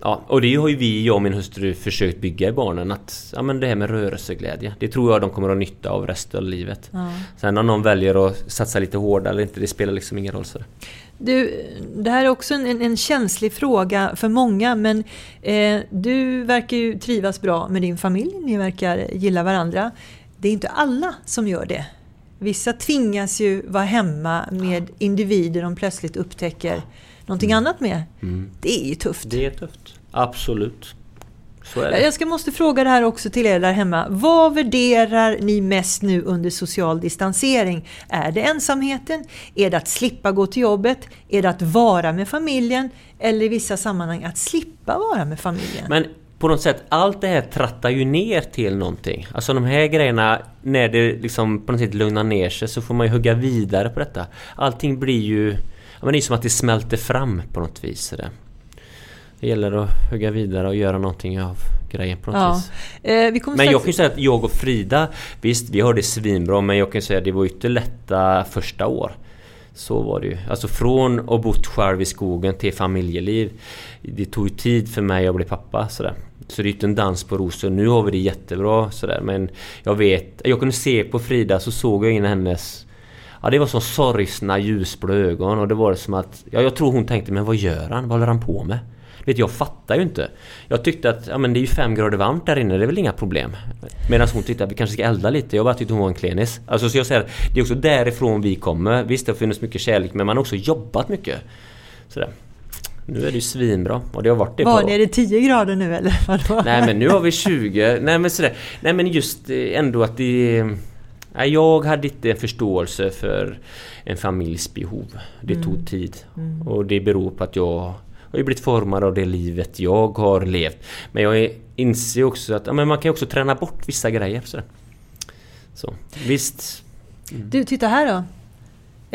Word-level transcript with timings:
Ja, 0.02 0.22
och 0.28 0.42
det 0.42 0.56
har 0.56 0.68
ju 0.68 0.76
vi, 0.76 1.06
jag 1.06 1.16
och 1.16 1.22
min 1.22 1.34
hustru, 1.34 1.74
försökt 1.74 2.22
bygga 2.22 2.50
i 2.50 2.52
barnen. 2.52 2.92
Att, 2.92 3.34
ja 3.36 3.42
men 3.42 3.60
det 3.60 3.68
här 3.68 3.76
med 3.76 3.90
rörelseglädje. 3.90 4.74
Det 4.80 4.88
tror 4.88 5.12
jag 5.12 5.22
de 5.22 5.30
kommer 5.30 5.50
att 5.50 5.56
ha 5.56 5.60
nytta 5.60 5.90
av 5.90 6.08
resten 6.08 6.38
av 6.38 6.44
livet. 6.44 6.90
Ja. 6.92 7.12
Sen 7.38 7.58
om 7.58 7.68
någon 7.68 7.82
väljer 7.82 8.28
att 8.28 8.52
satsa 8.52 8.80
lite 8.80 8.98
hårdare 8.98 9.34
eller 9.34 9.42
inte, 9.42 9.60
det 9.60 9.68
spelar 9.68 9.94
liksom 9.94 10.18
ingen 10.18 10.34
roll. 10.34 10.46
Så. 10.46 10.60
Du, 11.18 11.66
det 11.96 12.10
här 12.10 12.26
är 12.26 12.30
också 12.30 12.54
en, 12.54 12.68
en, 12.68 12.82
en 12.82 12.98
känslig 12.98 13.54
fråga 13.54 14.12
för 14.16 14.28
många 14.28 14.76
men 14.76 15.04
eh, 15.42 15.80
du 15.90 16.44
verkar 16.44 16.78
ju 16.78 17.00
trivas 17.00 17.42
bra 17.42 17.68
med 17.68 17.82
din 17.82 17.98
familj, 17.98 18.34
ni 18.44 18.58
verkar 18.58 19.08
gilla 19.14 19.44
varandra. 19.44 19.92
Det 20.38 20.48
är 20.48 20.52
inte 20.52 20.68
alla 20.68 21.16
som 21.26 21.48
gör 21.48 21.66
det. 21.66 21.86
Vissa 22.40 22.74
tvingas 22.74 23.42
ju 23.42 23.68
vara 23.68 23.84
hemma 23.84 24.46
med 24.52 24.90
individer 25.00 25.62
de 25.62 25.76
plötsligt 25.76 26.18
upptäcker 26.18 26.82
någonting 27.26 27.54
annat 27.54 27.80
med. 27.80 28.04
Det 28.62 28.82
är 28.82 28.90
ju 28.90 28.96
tufft. 28.96 29.26
Mm. 29.26 29.40
Det 29.40 29.46
är 29.46 29.52
tufft. 29.52 30.00
Absolut. 30.12 30.96
Så 31.74 31.82
är 31.82 31.92
det. 31.92 32.02
Jag 32.02 32.14
ska 32.14 32.26
måste 32.26 32.52
fråga 32.52 32.84
det 32.84 32.90
här 32.90 33.04
också 33.04 33.30
till 33.30 33.46
er 33.46 33.60
där 33.60 33.72
hemma. 33.72 34.08
Vad 34.10 34.54
värderar 34.54 35.38
ni 35.42 35.62
mest 35.62 36.02
nu 36.02 36.22
under 36.22 36.50
social 36.50 37.02
distansering? 37.02 37.88
Är 38.10 38.32
det 38.32 38.42
ensamheten? 38.42 39.26
Är 39.56 39.70
det 39.70 39.78
att 39.78 39.88
slippa 39.88 40.32
gå 40.32 40.48
till 40.48 40.62
jobbet? 40.62 41.00
Är 41.30 41.42
det 41.42 41.50
att 41.50 41.62
vara 41.62 42.14
med 42.14 42.28
familjen? 42.28 42.90
Eller 43.20 43.46
i 43.46 43.48
vissa 43.48 43.78
sammanhang 43.78 44.24
att 44.24 44.38
slippa 44.38 44.98
vara 44.98 45.26
med 45.26 45.40
familjen? 45.40 45.86
Men 45.90 46.06
på 46.40 46.48
något 46.48 46.62
sätt, 46.62 46.84
allt 46.90 47.22
det 47.22 47.28
här 47.28 47.42
trattar 47.42 47.90
ju 47.90 48.06
ner 48.06 48.42
till 48.42 48.78
någonting. 48.78 49.28
Alltså 49.34 49.54
de 49.54 49.64
här 49.64 49.86
grejerna, 49.88 50.40
när 50.62 50.90
det 50.90 51.12
liksom 51.22 51.66
på 51.66 51.72
något 51.72 51.82
sätt 51.82 51.94
lugnar 51.94 52.24
ner 52.24 52.50
sig 52.50 52.68
så 52.68 52.82
får 52.82 52.94
man 52.94 53.08
ju 53.08 53.14
hugga 53.14 53.34
vidare 53.34 53.90
på 53.90 54.00
detta. 54.00 54.26
Allting 54.56 55.00
blir 55.00 55.20
ju... 55.22 55.50
Ja, 56.00 56.06
men 56.06 56.12
det 56.12 56.20
är 56.20 56.22
som 56.22 56.36
att 56.36 56.42
det 56.42 56.50
smälter 56.50 56.98
fram 56.98 57.42
på 57.54 57.60
något 57.60 57.84
vis. 57.84 58.02
så 58.02 58.16
där. 58.16 58.30
Det 59.40 59.48
gäller 59.48 59.72
att 59.72 59.90
hugga 60.12 60.32
vidare 60.32 60.68
och 60.68 60.76
göra 60.76 60.98
någonting 60.98 61.42
av 61.42 61.58
grejen 61.92 62.18
på 62.18 62.32
något 62.32 62.40
Ja. 62.42 62.54
vis. 62.54 62.72
Eh, 63.04 63.14
Men 63.32 63.40
strax- 63.40 63.72
jag 63.72 63.82
kan 63.82 63.88
ju 63.88 63.94
säga 63.94 64.10
att 64.10 64.18
jag 64.18 64.44
och 64.44 64.52
Frida, 64.52 65.08
visst 65.42 65.70
vi 65.70 65.82
har 65.82 65.94
det 65.94 66.04
svinbra 66.04 66.62
men 66.62 66.78
jag 66.78 66.92
kan 66.92 67.00
ju 67.00 67.06
säga 67.06 67.20
att 67.20 67.26
det 67.26 67.32
var 67.32 67.44
inte 67.46 67.70
lätta 67.70 68.44
första 68.50 68.88
år. 68.88 69.12
Så 69.74 70.02
var 70.02 70.20
det 70.20 70.28
ju. 70.28 70.38
Alltså 70.50 70.68
från 70.68 71.20
att 71.20 71.42
bott 71.42 71.68
själv 71.68 72.02
i 72.02 72.06
skogen 72.06 72.54
till 72.58 72.74
familjeliv. 72.74 73.52
Det 74.02 74.26
tog 74.26 74.50
ju 74.50 74.56
tid 74.56 74.94
för 74.94 75.02
mig 75.02 75.28
att 75.28 75.36
bli 75.36 75.46
pappa 75.46 75.88
sådär. 75.90 76.14
Så 76.50 76.62
det 76.62 76.66
är 76.66 76.70
ju 76.70 76.74
inte 76.74 76.86
en 76.86 76.96
dans 76.96 77.24
på 77.24 77.38
rosor. 77.38 77.70
Nu 77.70 77.88
har 77.88 78.04
vi 78.04 78.12
det 78.12 78.18
jättebra 78.18 78.92
sådär 78.92 79.22
men 79.24 79.50
jag 79.84 79.96
vet, 79.96 80.42
jag 80.44 80.60
kunde 80.60 80.76
se 80.76 81.04
på 81.04 81.20
Frida 81.20 81.60
så 81.60 81.72
såg 81.72 82.06
jag 82.06 82.12
in 82.12 82.26
hennes 82.26 82.86
Ja 83.42 83.50
det 83.50 83.60
var 83.60 83.68
som 83.68 83.82
sorgsna 83.82 84.60
ljusblå 84.60 85.14
ögon 85.14 85.60
och 85.60 85.68
det 85.68 85.76
var 85.76 85.94
som 85.94 86.14
att... 86.14 86.46
Ja 86.52 86.62
jag 86.62 86.76
tror 86.76 86.92
hon 86.92 87.06
tänkte 87.06 87.32
men 87.32 87.46
vad 87.46 87.56
gör 87.56 87.90
han? 87.90 88.08
Vad 88.08 88.12
håller 88.12 88.28
han 88.28 88.40
på 88.40 88.64
med? 88.64 88.80
Vet, 89.26 89.38
jag 89.38 89.52
fattar 89.52 89.96
ju 89.96 90.02
inte. 90.02 90.30
Jag 90.68 90.84
tyckte 90.84 91.10
att 91.10 91.28
ja, 91.28 91.38
men 91.38 91.54
det 91.54 91.60
är 91.60 91.62
ju 91.62 91.68
fem 91.68 91.96
grader 91.96 92.18
varmt 92.18 92.46
där 92.46 92.60
inne, 92.60 92.78
det 92.78 92.84
är 92.84 92.88
väl 92.88 92.98
inga 92.98 93.14
problem. 93.14 93.56
Medan 94.10 94.28
hon 94.34 94.44
tyckte 94.44 94.64
att 94.64 94.72
vi 94.72 94.76
kanske 94.76 94.94
ska 94.94 95.04
elda 95.04 95.30
lite. 95.30 95.56
Jag 95.56 95.66
bara 95.66 95.74
tyckte 95.74 95.94
hon 95.94 96.02
var 96.02 96.08
en 96.08 96.14
klenis. 96.14 96.60
Alltså 96.68 96.90
så 96.90 96.98
jag 96.98 97.06
säger 97.06 97.26
det 97.54 97.60
är 97.60 97.62
också 97.62 97.76
därifrån 97.76 98.42
vi 98.42 98.56
kommer. 98.56 99.04
Visst 99.04 99.26
det 99.26 99.32
har 99.32 99.38
funnits 99.38 99.62
mycket 99.62 99.82
kärlek 99.82 100.14
men 100.14 100.26
man 100.26 100.38
har 100.38 100.42
också 100.42 100.56
jobbat 100.56 101.10
mycket. 101.10 101.40
Sådär. 102.08 102.30
Nu 103.14 103.20
är 103.20 103.32
det 103.32 103.36
ju 103.36 103.42
svinbra 103.42 104.02
och 104.14 104.24
det 104.24 104.30
har 104.30 104.36
varit 104.38 104.58
det 104.58 104.64
Var 104.64 104.82
på... 104.82 104.88
det 104.88 105.08
10 105.08 105.42
grader 105.42 105.76
nu 105.76 105.96
eller 105.96 106.14
vadå? 106.28 106.62
Nej 106.66 106.86
men 106.86 107.00
nu 107.00 107.10
har 107.10 107.20
vi 107.20 107.32
20. 107.32 108.00
Nej 108.02 108.20
men 108.20 108.32
sådär. 108.32 108.54
Nej 108.82 108.94
men 108.94 109.08
just 109.08 109.50
eh, 109.50 109.80
ändå 109.80 110.04
att 110.04 110.18
det... 110.18 110.64
Nej, 111.34 111.50
jag 111.50 111.86
hade 111.86 112.08
inte 112.08 112.36
förståelse 112.36 113.10
för 113.10 113.60
en 114.04 114.18
familjs 114.18 114.74
behov. 114.74 115.06
Det 115.42 115.54
Mm. 115.54 115.64
tog 115.66 115.88
tid. 115.88 116.18
Och 116.66 116.86
det 116.86 117.00
beror 117.00 117.32
på 117.32 117.44
att 117.44 117.56
jag 117.56 117.94
har 118.32 118.38
ju 118.38 118.44
blivit 118.44 118.64
formad 118.64 119.04
av 119.04 119.14
det 119.14 119.26
livet 119.26 119.80
jag 119.80 120.18
har 120.18 120.46
levt. 120.46 120.78
Men 121.12 121.24
jag 121.24 121.50
inser 121.76 122.24
också 122.24 122.54
att 122.54 122.68
ja, 122.68 122.74
men 122.74 122.88
man 122.88 122.98
kan 122.98 123.12
också 123.12 123.26
träna 123.26 123.56
bort 123.56 123.88
vissa 123.88 124.10
grejer. 124.10 124.42
Så, 124.46 124.60
så 125.74 125.94
visst. 126.28 126.84
Du, 127.32 127.64
titta 127.64 127.88
här 127.88 128.08
då. 128.08 128.24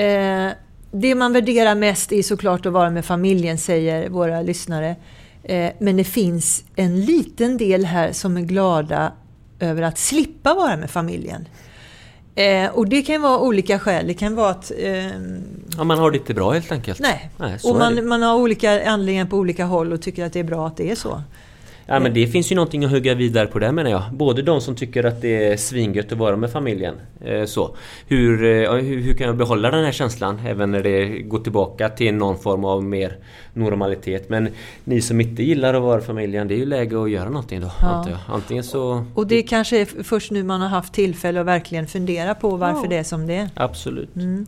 Eh, 0.02 0.52
det 0.94 1.14
man 1.14 1.32
värderar 1.32 1.74
mest 1.74 2.12
är 2.12 2.22
såklart 2.22 2.66
att 2.66 2.72
vara 2.72 2.90
med 2.90 3.04
familjen, 3.04 3.58
säger 3.58 4.08
våra 4.08 4.42
lyssnare. 4.42 4.96
Eh, 5.42 5.70
men 5.78 5.96
det 5.96 6.04
finns 6.04 6.64
en 6.76 7.00
liten 7.00 7.56
del 7.56 7.84
här 7.84 8.12
som 8.12 8.36
är 8.36 8.40
glada 8.40 9.12
över 9.60 9.82
att 9.82 9.98
slippa 9.98 10.54
vara 10.54 10.76
med 10.76 10.90
familjen. 10.90 11.48
Eh, 12.34 12.70
och 12.70 12.88
det 12.88 13.02
kan 13.02 13.22
vara 13.22 13.38
olika 13.38 13.78
skäl. 13.78 14.06
Det 14.06 14.14
kan 14.14 14.34
vara 14.34 14.50
att... 14.50 14.72
ehm, 14.78 15.42
Ja, 15.76 15.84
man 15.84 15.98
har 15.98 16.10
det 16.10 16.18
inte 16.18 16.34
bra 16.34 16.52
helt 16.52 16.72
enkelt. 16.72 17.00
nej. 17.00 17.30
Nej, 17.36 17.58
och 17.64 17.76
man, 17.76 18.08
man 18.08 18.22
har 18.22 18.34
olika 18.36 18.90
anledningar 18.90 19.26
på 19.26 19.36
olika 19.36 19.64
håll 19.64 19.92
och 19.92 20.02
tycker 20.02 20.24
att 20.26 20.32
det 20.32 20.40
är 20.40 20.44
bra 20.44 20.66
att 20.66 20.76
det 20.76 20.90
är 20.90 20.94
så. 20.94 21.22
Ja 21.86 22.00
men 22.00 22.14
det 22.14 22.26
finns 22.26 22.52
ju 22.52 22.56
någonting 22.56 22.84
att 22.84 22.90
hugga 22.90 23.14
vidare 23.14 23.46
på 23.46 23.58
där 23.58 23.72
menar 23.72 23.90
jag. 23.90 24.02
Både 24.12 24.42
de 24.42 24.60
som 24.60 24.74
tycker 24.74 25.04
att 25.04 25.22
det 25.22 25.52
är 25.52 25.56
svingött 25.56 26.12
att 26.12 26.18
vara 26.18 26.36
med 26.36 26.50
familjen. 26.50 26.94
Eh, 27.24 27.44
så. 27.44 27.76
Hur, 28.08 28.44
eh, 28.44 28.72
hur, 28.72 29.00
hur 29.00 29.14
kan 29.14 29.26
jag 29.26 29.36
behålla 29.36 29.70
den 29.70 29.84
här 29.84 29.92
känslan 29.92 30.40
även 30.46 30.70
när 30.70 30.82
det 30.82 31.06
går 31.06 31.38
tillbaka 31.38 31.88
till 31.88 32.14
någon 32.14 32.38
form 32.38 32.64
av 32.64 32.84
mer 32.84 33.16
normalitet. 33.52 34.28
Men 34.28 34.48
ni 34.84 35.00
som 35.00 35.20
inte 35.20 35.42
gillar 35.42 35.74
att 35.74 35.82
vara 35.82 36.00
familjen, 36.00 36.48
det 36.48 36.54
är 36.54 36.58
ju 36.58 36.66
läge 36.66 37.02
att 37.02 37.10
göra 37.10 37.28
någonting 37.28 37.60
då. 37.60 37.70
Ja. 37.80 38.06
Antingen 38.28 38.64
så... 38.64 39.06
Och 39.14 39.26
det 39.26 39.42
kanske 39.42 39.80
är 39.80 40.02
först 40.02 40.30
nu 40.30 40.42
man 40.42 40.60
har 40.60 40.68
haft 40.68 40.92
tillfälle 40.94 41.40
att 41.40 41.46
verkligen 41.46 41.86
fundera 41.86 42.34
på 42.34 42.56
varför 42.56 42.82
Ja. 42.82 42.88
det 42.88 42.96
är 42.96 43.02
som 43.04 43.26
det 43.26 43.34
är. 43.34 43.48
Absolut. 43.54 44.16
Mm. 44.16 44.46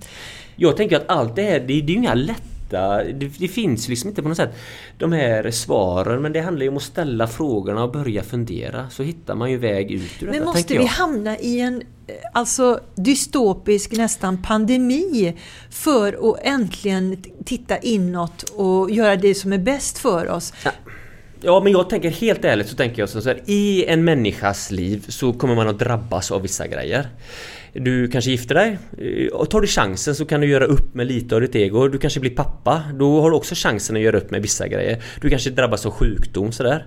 Jag 0.57 0.77
tänker 0.77 0.97
att 0.97 1.05
allt 1.11 1.37
det 1.37 1.43
här, 1.43 1.61
det, 1.61 1.67
det 1.67 1.73
är 1.73 1.89
ju 1.89 1.95
inga 1.95 2.15
lätta... 2.15 2.43
Det, 2.71 3.29
det 3.39 3.49
finns 3.49 3.89
liksom 3.89 4.11
inte 4.11 4.23
på 4.23 4.29
något 4.29 4.37
sätt 4.37 4.55
de 4.99 5.13
här 5.13 5.51
svaren 5.51 6.23
men 6.23 6.33
det 6.33 6.41
handlar 6.41 6.63
ju 6.63 6.69
om 6.69 6.77
att 6.77 6.83
ställa 6.83 7.27
frågorna 7.27 7.83
och 7.83 7.93
börja 7.93 8.23
fundera. 8.23 8.91
Så 8.91 9.03
hittar 9.03 9.35
man 9.35 9.51
ju 9.51 9.57
väg 9.57 9.91
ut 9.91 10.23
ur 10.23 10.27
detta, 10.27 10.39
Men 10.39 10.49
måste 10.49 10.75
vi 10.75 10.81
jag. 10.81 10.87
hamna 10.87 11.39
i 11.39 11.61
en 11.61 11.83
eh, 12.07 12.15
alltså, 12.33 12.81
dystopisk 12.95 13.93
nästan 13.93 14.43
pandemi 14.43 15.37
för 15.71 16.31
att 16.31 16.39
äntligen 16.43 17.23
titta 17.45 17.79
inåt 17.79 18.43
och 18.43 18.91
göra 18.91 19.17
det 19.17 19.35
som 19.35 19.53
är 19.53 19.59
bäst 19.59 19.99
för 19.99 20.31
oss? 20.31 20.53
Ja 21.41 21.61
men 21.61 21.73
jag 21.73 21.91
tänker 21.91 22.11
helt 22.11 22.45
ärligt 22.45 22.69
så 22.69 22.77
tänker 22.77 23.03
jag 23.03 23.09
så 23.09 23.21
här. 23.21 23.41
I 23.47 23.85
en 23.85 24.05
människas 24.05 24.71
liv 24.71 25.05
så 25.09 25.33
kommer 25.33 25.55
man 25.55 25.69
att 25.69 25.79
drabbas 25.79 26.31
av 26.31 26.43
vissa 26.43 26.67
grejer. 26.67 27.09
Du 27.81 28.09
kanske 28.09 28.31
gifter 28.31 28.55
dig 28.55 28.79
eh, 28.99 29.33
och 29.33 29.51
tar 29.51 29.61
du 29.61 29.67
chansen 29.67 30.15
så 30.15 30.27
kan 30.27 30.41
du 30.41 30.47
göra 30.47 30.65
upp 30.65 30.95
med 30.95 31.07
lite 31.07 31.35
av 31.35 31.41
ditt 31.41 31.55
ego. 31.55 31.89
Du 31.89 31.99
kanske 31.99 32.21
blir 32.21 32.31
pappa. 32.31 32.83
Då 32.95 33.21
har 33.21 33.31
du 33.31 33.37
också 33.37 33.55
chansen 33.55 33.97
att 33.97 34.03
göra 34.03 34.17
upp 34.17 34.31
med 34.31 34.43
vissa 34.43 34.69
grejer. 34.69 35.03
Du 35.21 35.31
kanske 35.31 35.51
drabbas 35.51 35.87
av 35.87 35.93
sjukdom 35.93 36.53
sådär. 36.53 36.87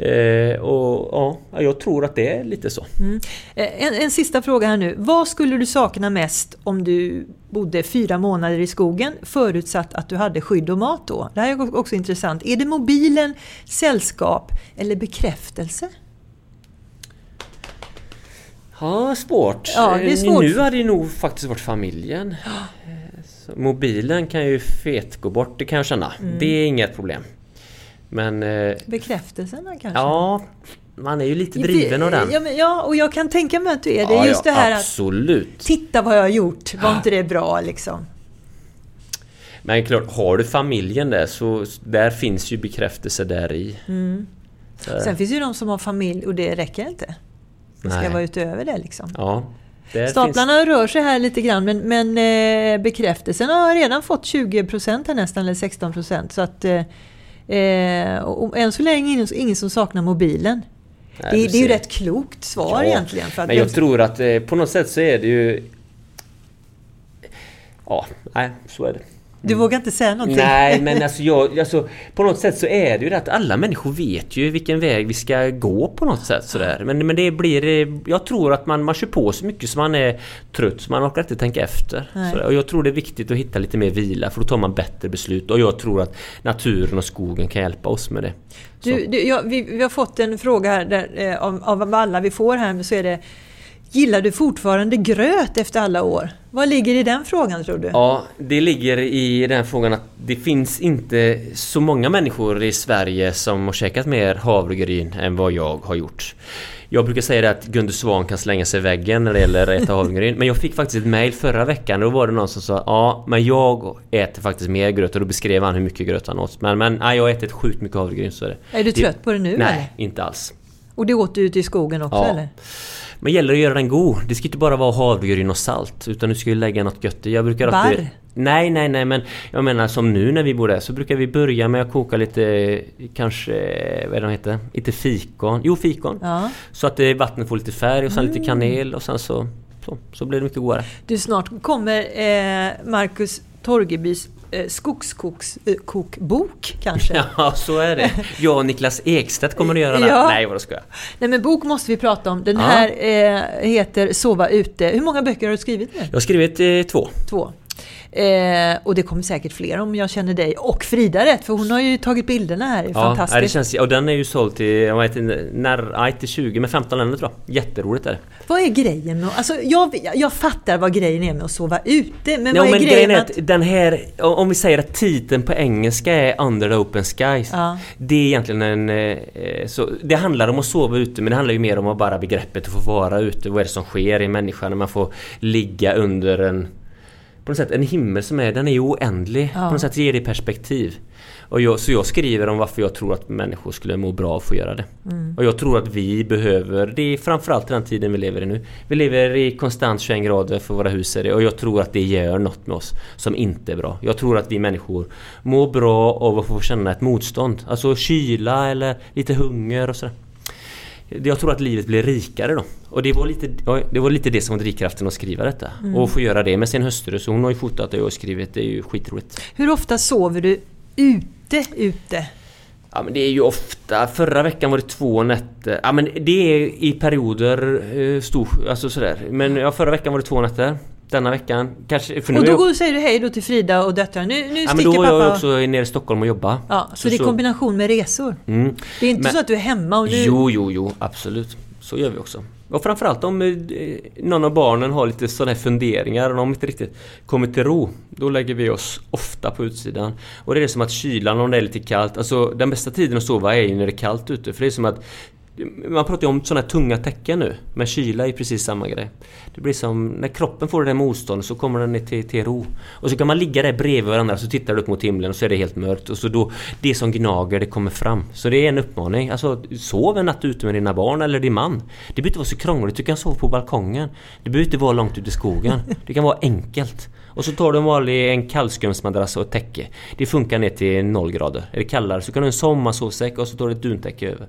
Eh, 0.00 0.60
och 0.60 1.08
ja, 1.12 1.60
jag 1.60 1.80
tror 1.80 2.04
att 2.04 2.16
det 2.16 2.28
är 2.28 2.44
lite 2.44 2.70
så. 2.70 2.86
Mm. 3.00 3.20
Eh, 3.54 3.86
en, 3.86 3.94
en 3.94 4.10
sista 4.10 4.42
fråga 4.42 4.66
här 4.66 4.76
nu. 4.76 4.94
Vad 4.98 5.28
skulle 5.28 5.56
du 5.56 5.66
sakna 5.66 6.10
mest 6.10 6.58
om 6.64 6.84
du 6.84 7.26
bodde 7.50 7.82
fyra 7.82 8.18
månader 8.18 8.58
i 8.58 8.66
skogen 8.66 9.12
förutsatt 9.22 9.94
att 9.94 10.08
du 10.08 10.16
hade 10.16 10.40
skydd 10.40 10.70
och 10.70 10.78
mat 10.78 11.06
då? 11.06 11.30
Det 11.34 11.40
här 11.40 11.52
är 11.52 11.76
också 11.76 11.94
intressant. 11.94 12.42
Är 12.46 12.56
det 12.56 12.64
mobilen, 12.64 13.34
sällskap 13.64 14.52
eller 14.76 14.96
bekräftelse? 14.96 15.88
Ja, 18.80 19.14
svårt. 19.14 19.70
Ja, 19.76 19.96
det 19.96 20.04
är 20.04 20.10
Eh, 20.10 20.16
svårt. 20.16 20.42
Nu 20.42 20.58
hade 20.58 20.76
det 20.76 20.84
nog 20.84 21.10
faktiskt 21.12 21.46
varit 21.48 21.60
familjen. 21.60 22.34
Så 23.46 23.52
mobilen 23.56 24.26
kan 24.26 24.46
ju 24.46 24.58
fet 24.58 25.20
gå 25.20 25.30
bort, 25.30 25.58
det 25.58 25.64
kan 25.64 25.76
jag 25.76 25.86
känna. 25.86 26.12
Mm. 26.20 26.38
Det 26.38 26.46
är 26.46 26.66
inget 26.66 26.94
problem. 26.94 27.22
Men 28.08 28.42
eh, 28.42 28.76
Bekräftelsen 28.86 29.64
kanske? 29.80 30.00
ja, 30.00 30.42
man 30.96 31.20
är 31.20 31.24
ju 31.24 31.34
lite 31.34 31.58
driven 31.58 32.02
av 32.02 32.10
den. 32.10 32.28
Ja, 32.32 32.40
men, 32.40 32.56
ja, 32.56 32.82
och 32.82 32.96
jag 32.96 33.12
kan 33.12 33.28
tänka 33.28 33.60
mig 33.60 33.72
att 33.72 33.82
du 33.82 33.90
är 33.90 34.06
det. 34.06 34.14
Ja, 34.14 34.26
Just 34.26 34.46
ja, 34.46 34.52
det 34.52 34.56
här 34.58 34.72
att 34.72 34.78
absolut. 34.78 35.58
Titta 35.58 36.02
vad 36.02 36.16
jag 36.16 36.22
har 36.22 36.28
gjort, 36.28 36.74
var 36.74 36.96
inte 36.96 37.10
det 37.10 37.24
bra 37.24 37.60
liksom? 37.60 38.06
Men 39.62 39.84
klart, 39.84 40.12
har 40.12 40.36
du 40.36 40.44
familjen 40.44 41.10
där 41.10 41.26
så 41.26 41.64
där 41.84 42.10
finns 42.10 42.50
ju 42.50 42.56
bekräftelse 42.56 43.24
där 43.24 43.52
i. 43.52 43.76
Mm. 43.88 44.26
Sen 45.04 45.16
finns 45.16 45.30
ju 45.30 45.40
de 45.40 45.54
som 45.54 45.68
har 45.68 45.78
familj 45.78 46.26
och 46.26 46.34
det 46.34 46.54
räcker 46.54 46.88
inte. 46.88 47.14
Det 47.82 47.90
ska 47.90 48.00
Nej. 48.00 48.10
vara 48.10 48.22
utöver 48.22 48.64
det 48.64 48.78
liksom. 48.78 49.10
ja, 49.16 49.42
där 49.92 50.06
Staplarna 50.06 50.66
rör 50.66 50.86
sig 50.86 51.02
här 51.02 51.18
lite 51.18 51.40
grann 51.40 51.64
men, 51.64 51.78
men 51.78 52.18
eh, 52.18 52.82
bekräftelsen 52.82 53.48
har 53.50 53.74
redan 53.74 54.02
fått 54.02 54.22
20% 54.24 55.04
här 55.06 55.14
nästan, 55.14 55.42
eller 55.42 55.54
16% 55.54 56.28
så 56.32 56.40
att 56.40 56.64
eh, 56.64 57.56
eh, 57.58 58.18
och, 58.22 58.58
än 58.58 58.72
så 58.72 58.82
länge 58.82 59.12
ingen, 59.12 59.26
ingen 59.34 59.56
som 59.56 59.70
saknar 59.70 60.02
mobilen. 60.02 60.62
Nej, 61.22 61.30
det, 61.32 61.52
det 61.52 61.58
är 61.58 61.62
ju 61.62 61.68
rätt 61.68 61.88
klokt 61.90 62.44
svar 62.44 62.82
Ja, 62.82 62.84
egentligen. 62.84 63.30
För 63.30 63.42
att 63.42 63.48
Men 63.48 63.56
jag 63.56 63.64
vem- 63.64 63.74
tror 63.74 64.00
att 64.00 64.20
eh, 64.20 64.38
på 64.40 64.56
något 64.56 64.70
sätt 64.70 64.88
så 64.90 65.00
är 65.00 65.18
det 65.18 65.26
ju... 65.26 65.62
Ja, 67.86 68.06
nej, 68.34 68.50
så 68.68 68.84
är 68.84 68.92
det. 68.92 69.00
Du 69.42 69.54
vågar 69.54 69.78
inte 69.78 69.90
säga 69.90 70.14
någonting? 70.14 70.36
Nej 70.36 70.80
men 70.80 71.02
alltså, 71.02 71.22
jag, 71.22 71.58
alltså 71.58 71.88
På 72.14 72.22
något 72.22 72.38
sätt 72.38 72.58
så 72.58 72.66
är 72.66 72.98
det 72.98 73.04
ju 73.04 73.10
det 73.10 73.16
att 73.16 73.28
alla 73.28 73.56
människor 73.56 73.92
vet 73.92 74.36
ju 74.36 74.50
vilken 74.50 74.80
väg 74.80 75.06
vi 75.06 75.14
ska 75.14 75.48
gå 75.48 75.88
på 75.88 76.04
något 76.04 76.24
sätt 76.26 76.44
sådär. 76.44 76.82
Men, 76.84 77.06
men 77.06 77.16
det 77.16 77.30
blir... 77.30 77.64
eh, 77.64 77.98
Jag 78.06 78.26
tror 78.26 78.52
att 78.52 78.66
man, 78.66 78.82
man 78.84 78.94
kör 78.94 79.06
på 79.06 79.32
så 79.32 79.46
mycket 79.46 79.70
så 79.70 79.78
man 79.78 79.94
är 79.94 80.20
trött 80.56 80.80
så 80.80 80.92
man 80.92 81.06
orkar 81.06 81.20
inte 81.22 81.36
tänka 81.36 81.60
efter. 81.64 82.08
Och 82.46 82.54
jag 82.54 82.68
tror 82.68 82.82
det 82.82 82.90
är 82.90 82.94
viktigt 82.94 83.30
att 83.30 83.36
hitta 83.36 83.58
lite 83.58 83.78
mer 83.78 83.90
vila 83.90 84.30
för 84.30 84.40
då 84.40 84.46
tar 84.46 84.56
man 84.56 84.74
bättre 84.74 85.08
beslut. 85.08 85.50
Och 85.50 85.60
jag 85.60 85.78
tror 85.78 86.00
att 86.02 86.16
naturen 86.42 86.98
och 86.98 87.04
skogen 87.04 87.48
kan 87.48 87.62
hjälpa 87.62 87.88
oss 87.88 88.10
med 88.10 88.22
det. 88.22 88.32
Du, 88.82 89.06
du, 89.06 89.22
ja, 89.28 89.42
vi, 89.44 89.62
vi 89.62 89.82
har 89.82 89.88
fått 89.88 90.18
en 90.20 90.38
fråga 90.38 90.70
här 90.70 90.84
där, 90.84 91.10
eh, 91.14 91.42
av, 91.42 91.60
av 91.64 91.94
alla 91.94 92.20
vi 92.20 92.30
får 92.30 92.56
här 92.56 92.82
så 92.82 92.94
är 92.94 93.02
det 93.02 93.18
Gillar 93.92 94.20
du 94.20 94.32
fortfarande 94.32 94.96
gröt 94.96 95.56
efter 95.56 95.80
alla 95.80 96.02
år? 96.02 96.30
Vad 96.50 96.68
ligger 96.68 96.94
i 96.94 97.02
den 97.02 97.24
frågan 97.24 97.64
tror 97.64 97.78
du? 97.78 97.88
Ja, 97.92 98.22
det 98.38 98.60
ligger 98.60 98.98
i 98.98 99.46
den 99.46 99.66
frågan 99.66 99.92
att 99.92 100.00
det 100.24 100.36
finns 100.36 100.80
inte 100.80 101.40
så 101.54 101.80
många 101.80 102.08
människor 102.08 102.62
i 102.62 102.72
Sverige 102.72 103.32
som 103.32 103.66
har 103.66 103.72
käkat 103.72 104.06
mer 104.06 104.34
havregryn 104.34 105.12
än 105.12 105.36
vad 105.36 105.52
jag 105.52 105.80
har 105.84 105.94
gjort. 105.94 106.34
Jag 106.88 107.04
brukar 107.04 107.20
säga 107.22 107.40
det 107.40 107.50
att 107.50 107.66
Gunde 107.66 107.92
Svan 107.92 108.24
kan 108.24 108.38
slänga 108.38 108.64
sig 108.64 108.78
i 108.80 108.82
väggen 108.82 109.24
när 109.24 109.32
det 109.32 109.40
gäller 109.40 109.62
att 109.76 109.82
äta 109.82 109.94
havregryn. 109.94 110.34
Men 110.38 110.48
jag 110.48 110.56
fick 110.56 110.74
faktiskt 110.74 110.96
ett 111.04 111.10
mail 111.10 111.32
förra 111.32 111.64
veckan 111.64 112.02
och 112.02 112.10
då 112.10 112.16
var 112.18 112.26
det 112.26 112.32
någon 112.32 112.48
som 112.48 112.62
sa 112.62 112.82
Ja, 112.86 113.24
men 113.28 113.44
jag 113.44 113.98
äter 114.10 114.42
faktiskt 114.42 114.70
mer 114.70 114.90
gröt 114.90 115.14
och 115.14 115.20
då 115.20 115.26
beskrev 115.26 115.62
han 115.62 115.74
hur 115.74 115.82
mycket 115.82 116.06
gröt 116.06 116.26
han 116.26 116.38
åt. 116.38 116.60
Men, 116.60 116.78
men 116.78 116.94
nej, 116.94 117.16
jag 117.16 117.24
har 117.24 117.30
ätit 117.30 117.52
sjukt 117.52 117.80
mycket 117.80 117.96
havregryn 117.96 118.32
så 118.32 118.44
är 118.44 118.48
det. 118.48 118.78
Är 118.78 118.84
du 118.84 118.92
trött 118.92 119.22
på 119.24 119.32
det 119.32 119.38
nu 119.38 119.48
eller? 119.54 119.64
Nej, 119.64 119.92
inte 119.96 120.22
alls. 120.24 120.52
Och 120.94 121.06
det 121.06 121.14
åt 121.14 121.34
du 121.34 121.40
ute 121.40 121.58
i 121.58 121.62
skogen 121.62 122.02
också 122.02 122.18
Ja. 122.18 122.26
eller? 122.26 122.48
Men 123.20 123.32
gäller 123.32 123.52
att 123.52 123.58
göra 123.58 123.74
den 123.74 123.88
god. 123.88 124.16
Det 124.28 124.34
ska 124.34 124.44
inte 124.48 124.58
bara 124.58 124.76
vara 124.76 124.92
havregryn 124.92 125.50
och 125.50 125.56
salt 125.56 126.08
utan 126.08 126.28
du 126.28 126.34
ska 126.34 126.50
ju 126.50 126.56
lägga 126.56 126.84
något 126.84 127.04
gött 127.04 127.26
i. 127.26 127.32
Jag 127.32 127.44
brukar 127.44 127.68
alltid... 127.68 127.98
Barr? 127.98 128.06
Nej, 128.34 128.70
nej, 128.70 128.88
nej 128.88 129.04
men 129.04 129.20
jag 129.50 129.64
menar 129.64 129.88
som 129.88 130.12
nu 130.12 130.32
när 130.32 130.42
vi 130.42 130.54
bor 130.54 130.68
där 130.68 130.80
så 130.80 130.92
brukar 130.92 131.16
vi 131.16 131.26
börja 131.26 131.68
med 131.68 131.82
att 131.82 131.92
koka 131.92 132.16
lite 132.16 132.80
kanske, 133.14 133.52
vad 134.08 134.16
är 134.16 134.20
det 134.20 134.26
de 134.26 134.30
heter? 134.30 134.58
Inte 134.72 134.92
fikon? 134.92 135.60
Jo, 135.64 135.76
fikon. 135.76 136.18
Ja. 136.22 136.50
Så 136.72 136.86
att 136.86 136.96
det, 136.96 137.14
vattnet 137.14 137.48
får 137.48 137.56
lite 137.56 137.72
färg 137.72 138.06
och 138.06 138.12
sen 138.12 138.24
Mm. 138.24 138.34
lite 138.34 138.46
kanel 138.46 138.94
och 138.94 139.02
sen 139.02 139.18
så, 139.18 139.46
så, 139.84 139.98
så 140.12 140.26
blir 140.26 140.38
det 140.40 140.44
mycket 140.44 140.58
godare. 140.58 140.84
Du, 141.06 141.18
snart 141.18 141.62
kommer 141.62 141.98
eh, 142.00 142.70
Marcus 142.86 143.42
Torgebys 143.62 144.26
eh, 144.26 144.32
skogskokbok 144.68 146.76
kanske? 146.82 147.14
Ja, 147.36 147.52
så 147.56 147.78
är 147.78 147.96
det. 147.96 148.10
Jag 148.38 148.56
och 148.56 148.66
Niklas 148.66 149.00
Ekstedt 149.04 149.56
kommer 149.56 149.74
att 149.74 149.80
göra 149.80 149.98
det. 149.98 150.06
Ja. 150.08 150.28
Nej, 150.28 150.46
vad 150.46 150.60
ska 150.60 150.74
jag. 150.74 150.82
Nej 151.18 151.30
men 151.30 151.42
bok 151.42 151.64
måste 151.64 151.90
vi 151.90 151.96
prata 151.96 152.30
om. 152.30 152.44
Den 152.44 152.56
Ja. 152.56 152.62
här 152.62 152.88
eh, 152.98 153.40
heter 153.70 154.12
Sova 154.12 154.48
ute. 154.48 154.86
Hur 154.86 155.00
många 155.00 155.22
böcker 155.22 155.46
har 155.46 155.50
du 155.50 155.56
skrivit 155.58 155.94
nu? 155.94 156.00
Jag 156.04 156.12
har 156.12 156.20
skrivit 156.20 156.60
eh, 156.60 156.90
två. 156.92 157.08
Två. 157.30 157.52
Eh, 158.12 158.78
och 158.84 158.94
det 158.94 159.02
kommer 159.02 159.22
säkert 159.22 159.52
fler 159.52 159.80
om 159.80 159.94
jag 159.94 160.10
känner 160.10 160.34
dig 160.34 160.54
och 160.58 160.84
Frida 160.84 161.24
rätt 161.24 161.44
för 161.44 161.52
hon 161.52 161.70
har 161.70 161.80
ju 161.80 161.98
tagit 161.98 162.26
bilderna 162.26 162.64
här. 162.64 162.84
Ja, 162.84 162.92
Fantastiskt. 162.92 163.40
det 163.42 163.48
känns, 163.48 163.74
och 163.74 163.88
den 163.88 164.08
är 164.08 164.12
ju 164.12 164.24
såld 164.24 164.54
till, 164.56 164.66
jag 164.66 164.98
vet 164.98 165.16
inte, 165.16 165.44
när, 165.52 165.92
nej, 165.98 166.12
till 166.18 166.28
20 166.28 166.60
med 166.60 166.70
15 166.70 166.98
länder 166.98 167.18
tror 167.18 167.30
jag. 167.46 167.54
Jätteroligt 167.54 168.06
är 168.06 168.10
det. 168.10 168.18
Vad 168.46 168.60
är 168.60 168.68
grejen 168.68 169.26
alltså 169.36 169.54
jag, 169.62 169.94
jag 170.14 170.32
fattar 170.32 170.78
vad 170.78 170.94
grejen 170.94 171.22
är 171.22 171.34
med 171.34 171.42
att 171.42 171.50
sova 171.50 171.78
ute 171.84 172.38
men 172.38 172.56
Ja, 172.56 172.62
vad 172.62 172.66
är 172.66 172.70
men 172.70 172.80
grejen 172.80 172.94
grejen 172.94 173.10
är 173.10 173.16
att 173.16 173.30
att... 173.38 173.46
den 173.46 173.62
här, 173.62 174.00
om 174.18 174.48
vi 174.48 174.54
säger 174.54 174.78
att 174.78 174.94
titeln 174.94 175.42
på 175.42 175.52
engelska 175.52 176.12
är 176.12 176.40
Under 176.40 176.68
the 176.68 176.74
Open 176.74 177.04
Skies. 177.04 177.48
Ja. 177.52 177.78
Det 177.98 178.14
är 178.14 178.26
egentligen 178.26 178.62
en... 178.62 178.88
eh, 178.88 179.18
Så, 179.66 179.88
det 180.02 180.14
handlar 180.14 180.48
om 180.48 180.58
att 180.58 180.64
sova 180.66 180.96
ute 180.98 181.22
men 181.22 181.30
det 181.30 181.36
handlar 181.36 181.52
ju 181.52 181.58
mer 181.58 181.78
om 181.78 181.86
att 181.86 181.98
bara 181.98 182.18
begreppet 182.18 182.66
att 182.66 182.72
få 182.72 182.80
vara 182.92 183.20
ute. 183.20 183.50
Vad 183.50 183.60
är 183.60 183.64
det 183.64 183.70
som 183.70 183.84
sker 183.84 184.22
i 184.22 184.28
människan 184.28 184.70
när 184.70 184.76
man 184.76 184.88
får 184.88 185.12
ligga 185.40 185.92
under 185.94 186.38
en... 186.38 186.68
På 187.44 187.50
något 187.50 187.56
sätt 187.56 187.70
en 187.70 187.82
himmel 187.82 188.22
som 188.22 188.40
är, 188.40 188.52
den 188.52 188.68
är 188.68 188.72
ju 188.72 188.80
oändlig. 188.80 189.52
Ja. 189.54 189.66
På 189.66 189.72
något 189.72 189.80
sätt 189.80 189.96
ger 189.96 190.12
det 190.12 190.20
perspektiv. 190.20 190.98
Och 191.50 191.60
jag, 191.60 191.80
så 191.80 191.92
jag 191.92 192.06
skriver 192.06 192.46
om 192.46 192.58
varför 192.58 192.82
jag 192.82 192.94
tror 192.94 193.12
att 193.12 193.28
människor 193.28 193.72
skulle 193.72 193.96
må 193.96 194.12
bra 194.12 194.30
av 194.30 194.36
att 194.36 194.42
få 194.42 194.54
göra 194.54 194.74
det. 194.74 194.84
Mm. 195.04 195.34
Och 195.36 195.44
jag 195.44 195.58
tror 195.58 195.78
att 195.78 195.88
vi 195.88 196.24
behöver, 196.24 196.92
det 196.96 197.02
är 197.02 197.16
framförallt 197.16 197.66
den 197.66 197.84
tiden 197.84 198.12
vi 198.12 198.18
lever 198.18 198.42
i 198.42 198.46
nu. 198.46 198.66
Vi 198.88 198.96
lever 198.96 199.36
i 199.36 199.56
konstant 199.56 200.00
21 200.00 200.24
grader 200.24 200.58
för 200.58 200.74
våra 200.74 200.88
hus 200.88 201.16
är 201.16 201.22
det, 201.22 201.32
och 201.32 201.42
jag 201.42 201.56
tror 201.56 201.80
att 201.80 201.92
det 201.92 202.02
gör 202.02 202.38
något 202.38 202.66
med 202.66 202.76
oss 202.76 202.92
som 203.16 203.36
inte 203.36 203.72
är 203.72 203.76
bra. 203.76 203.98
Jag 204.02 204.16
tror 204.16 204.38
att 204.38 204.52
vi 204.52 204.58
människor 204.58 205.06
mår 205.42 205.72
bra 205.72 206.12
av 206.12 206.38
att 206.38 206.46
få 206.46 206.60
känna 206.60 206.92
ett 206.92 207.00
motstånd. 207.00 207.64
Alltså 207.68 207.96
kyla 207.96 208.68
eller 208.68 208.96
lite 209.14 209.34
hunger 209.34 209.90
och 209.90 209.96
sådär. 209.96 210.14
Jag 211.10 211.38
tror 211.40 211.52
att 211.52 211.60
livet 211.60 211.86
blir 211.86 212.02
rikare 212.02 212.54
då. 212.54 212.64
Och 212.88 213.02
det 213.02 213.12
var 213.12 213.26
lite 213.26 213.46
det, 213.90 214.00
var 214.00 214.10
lite 214.10 214.30
det 214.30 214.40
som 214.40 214.56
var 214.56 214.62
drivkraften 214.62 215.06
att 215.06 215.12
skriva 215.12 215.44
detta. 215.44 215.70
Och 215.96 216.10
få 216.10 216.20
göra 216.20 216.42
det 216.42 216.56
med 216.56 216.68
sin 216.68 216.82
hustru. 216.82 217.18
Så 217.18 217.32
hon 217.32 217.44
har 217.44 217.50
ju 217.50 217.56
fotat 217.56 217.90
det 217.90 218.02
och 218.02 218.12
skrivit. 218.12 218.54
Det 218.54 218.60
är 218.60 218.70
ju 218.70 218.82
skitroligt. 218.82 219.40
Hur 219.54 219.70
ofta 219.70 219.98
sover 219.98 220.40
du 220.40 220.60
ute, 220.96 221.64
ute? 221.76 222.26
Ja 222.92 223.02
men 223.02 223.12
det 223.12 223.20
är 223.20 223.30
ju 223.30 223.40
ofta, 223.40 224.06
förra 224.06 224.42
veckan 224.42 224.70
var 224.70 224.78
det 224.78 224.88
två 224.88 225.22
nätter. 225.22 225.80
Ja 225.82 225.92
men 225.92 226.08
det 226.20 226.54
är 226.54 226.84
i 226.84 226.92
perioder 226.92 227.82
eh, 227.98 228.20
stor, 228.20 228.48
alltså 228.68 228.90
sådär. 228.90 229.18
Men 229.30 229.56
ja, 229.56 229.72
förra 229.72 229.90
veckan 229.90 230.12
var 230.12 230.20
det 230.20 230.26
två 230.26 230.40
nätter. 230.40 230.78
Denna 231.10 231.30
veckan 231.30 231.68
kanske... 231.88 232.22
För 232.22 232.32
nu 232.32 232.38
Och 232.38 232.46
är 232.46 232.52
då 232.52 232.68
jag, 232.68 232.76
säger 232.76 232.92
du 232.92 233.00
hej 233.00 233.18
då 233.18 233.28
till 233.28 233.42
Frida 233.42 233.84
och 233.84 233.94
döttrarna. 233.94 234.26
Nu, 234.26 234.48
nu 234.52 234.60
ja, 234.60 234.74
men 234.74 234.84
då 234.84 234.92
pappa. 234.92 235.06
jag 235.06 235.32
också 235.32 235.46
nere 235.46 235.82
i 235.82 235.86
Stockholm 235.86 236.20
och 236.20 236.26
jobba. 236.26 236.60
Ja, 236.68 236.90
så, 236.94 237.08
det 237.08 237.14
är 237.14 237.18
kombination 237.18 237.76
med 237.76 237.86
resor. 237.86 238.36
Mm. 238.46 238.76
Det 239.00 239.06
är 239.06 239.10
inte 239.10 239.22
Men- 239.22 239.32
så 239.32 239.38
att 239.38 239.46
du 239.46 239.54
är 239.54 239.58
hemma 239.58 239.98
och 239.98 240.06
nu... 240.06 240.16
Jo, 240.16 240.50
jo, 240.50 240.72
jo, 240.72 240.92
absolut. 240.98 241.56
Så 241.80 241.98
gör 241.98 242.10
vi 242.10 242.18
också. 242.18 242.44
Och 242.70 242.82
framförallt 242.82 243.24
om 243.24 243.42
eh, 243.42 243.56
någon 244.24 244.44
av 244.44 244.54
barnen 244.54 244.92
har 244.92 245.06
lite 245.06 245.28
sådana 245.28 245.52
här 245.52 245.58
funderingar 245.58 246.30
och 246.30 246.36
de 246.36 246.48
inte 246.48 246.66
riktigt 246.66 246.96
kommer 247.26 247.46
till 247.46 247.64
ro. 247.64 247.88
Då 248.10 248.28
lägger 248.28 248.54
vi 248.54 248.70
oss 248.70 249.00
ofta 249.10 249.50
på 249.50 249.64
utsidan. 249.64 250.12
Och 250.44 250.54
det 250.54 250.62
är 250.62 250.68
som 250.68 250.82
att 250.82 250.90
kylan 250.90 251.40
om 251.40 251.50
det 251.50 251.56
är 251.56 251.60
lite 251.60 251.78
kallt. 251.78 252.16
Alltså 252.16 252.46
den 252.46 252.70
bästa 252.70 252.90
tiden 252.90 253.16
att 253.16 253.22
sova 253.22 253.56
är 253.56 253.62
ju 253.62 253.74
när 253.74 253.86
det 253.86 253.92
är 253.92 253.96
kallt 253.96 254.30
ute. 254.30 254.52
För 254.52 254.60
det 254.60 254.66
är 254.66 254.70
som 254.70 254.84
att 254.84 255.04
man 255.88 256.04
pratar 256.04 256.22
ju 256.22 256.28
om 256.28 256.44
sådana 256.44 256.60
här 256.60 256.68
tunga 256.68 256.96
täcken 256.96 257.38
nu. 257.38 257.54
Men 257.74 257.86
kyla 257.86 258.26
är 258.26 258.32
precis 258.32 258.64
samma 258.64 258.88
grej. 258.88 259.10
Det 259.54 259.60
blir 259.60 259.72
som 259.72 260.08
när 260.08 260.28
kroppen 260.28 260.68
får 260.68 260.84
det 260.84 260.88
där 260.88 260.94
motståndet 260.94 261.46
så 261.46 261.54
kommer 261.54 261.80
den 261.80 261.92
ner 261.92 262.00
till, 262.00 262.28
till 262.28 262.44
ro. 262.44 262.66
Och 262.88 263.10
så 263.10 263.16
kan 263.16 263.26
man 263.26 263.38
ligga 263.38 263.62
där 263.62 263.72
bredvid 263.72 264.04
varandra 264.04 264.36
så 264.36 264.46
tittar 264.46 264.74
du 264.74 264.80
upp 264.80 264.86
mot 264.86 265.04
himlen 265.04 265.30
och 265.30 265.36
så 265.36 265.44
är 265.44 265.48
det 265.48 265.56
helt 265.56 265.76
mörkt. 265.76 266.10
Och 266.10 266.18
så 266.18 266.28
då, 266.28 266.50
det 266.80 266.94
som 266.94 267.12
gnager 267.12 267.60
det 267.60 267.66
kommer 267.66 267.90
fram. 267.90 268.24
Så 268.32 268.50
det 268.50 268.56
är 268.56 268.68
en 268.68 268.78
uppmaning. 268.78 269.30
Alltså 269.30 269.62
sov 269.78 270.18
en 270.18 270.26
natt 270.26 270.44
ute 270.44 270.66
med 270.66 270.74
dina 270.74 270.94
barn 270.94 271.22
eller 271.22 271.40
din 271.40 271.52
man. 271.52 271.82
Det 272.08 272.22
behöver 272.22 272.28
inte 272.28 272.38
vara 272.38 272.46
så 272.46 272.56
krångligt. 272.56 272.96
Du 272.96 273.02
kan 273.02 273.16
sova 273.16 273.36
på 273.36 273.48
balkongen. 273.48 274.08
Det 274.42 274.50
behöver 274.50 274.64
inte 274.64 274.78
vara 274.78 274.92
långt 274.92 275.18
ute 275.18 275.28
i 275.28 275.32
skogen. 275.32 275.80
Det 276.06 276.14
kan 276.14 276.24
vara 276.24 276.38
enkelt. 276.42 277.08
Och 277.26 277.44
så 277.44 277.52
tar 277.52 277.72
du 277.72 277.78
en 277.78 277.84
vanlig 277.84 278.30
en 278.30 278.48
kallskumsmadrass 278.48 279.36
och 279.36 279.42
ett 279.42 279.50
täcke. 279.50 279.86
Det 280.16 280.26
funkar 280.26 280.58
ner 280.58 280.70
till 280.70 281.04
noll 281.04 281.32
grader. 281.32 281.64
Är 281.72 281.78
det 281.78 281.84
kallare 281.84 282.22
så 282.22 282.32
kan 282.32 282.42
du 282.42 282.44
ha 282.44 282.48
en 282.48 282.52
sommarsovsäck 282.52 283.38
och 283.38 283.48
så 283.48 283.56
tar 283.56 283.66
du 283.66 283.72
ett 283.72 283.82
duntäcke 283.82 284.28
över. 284.28 284.48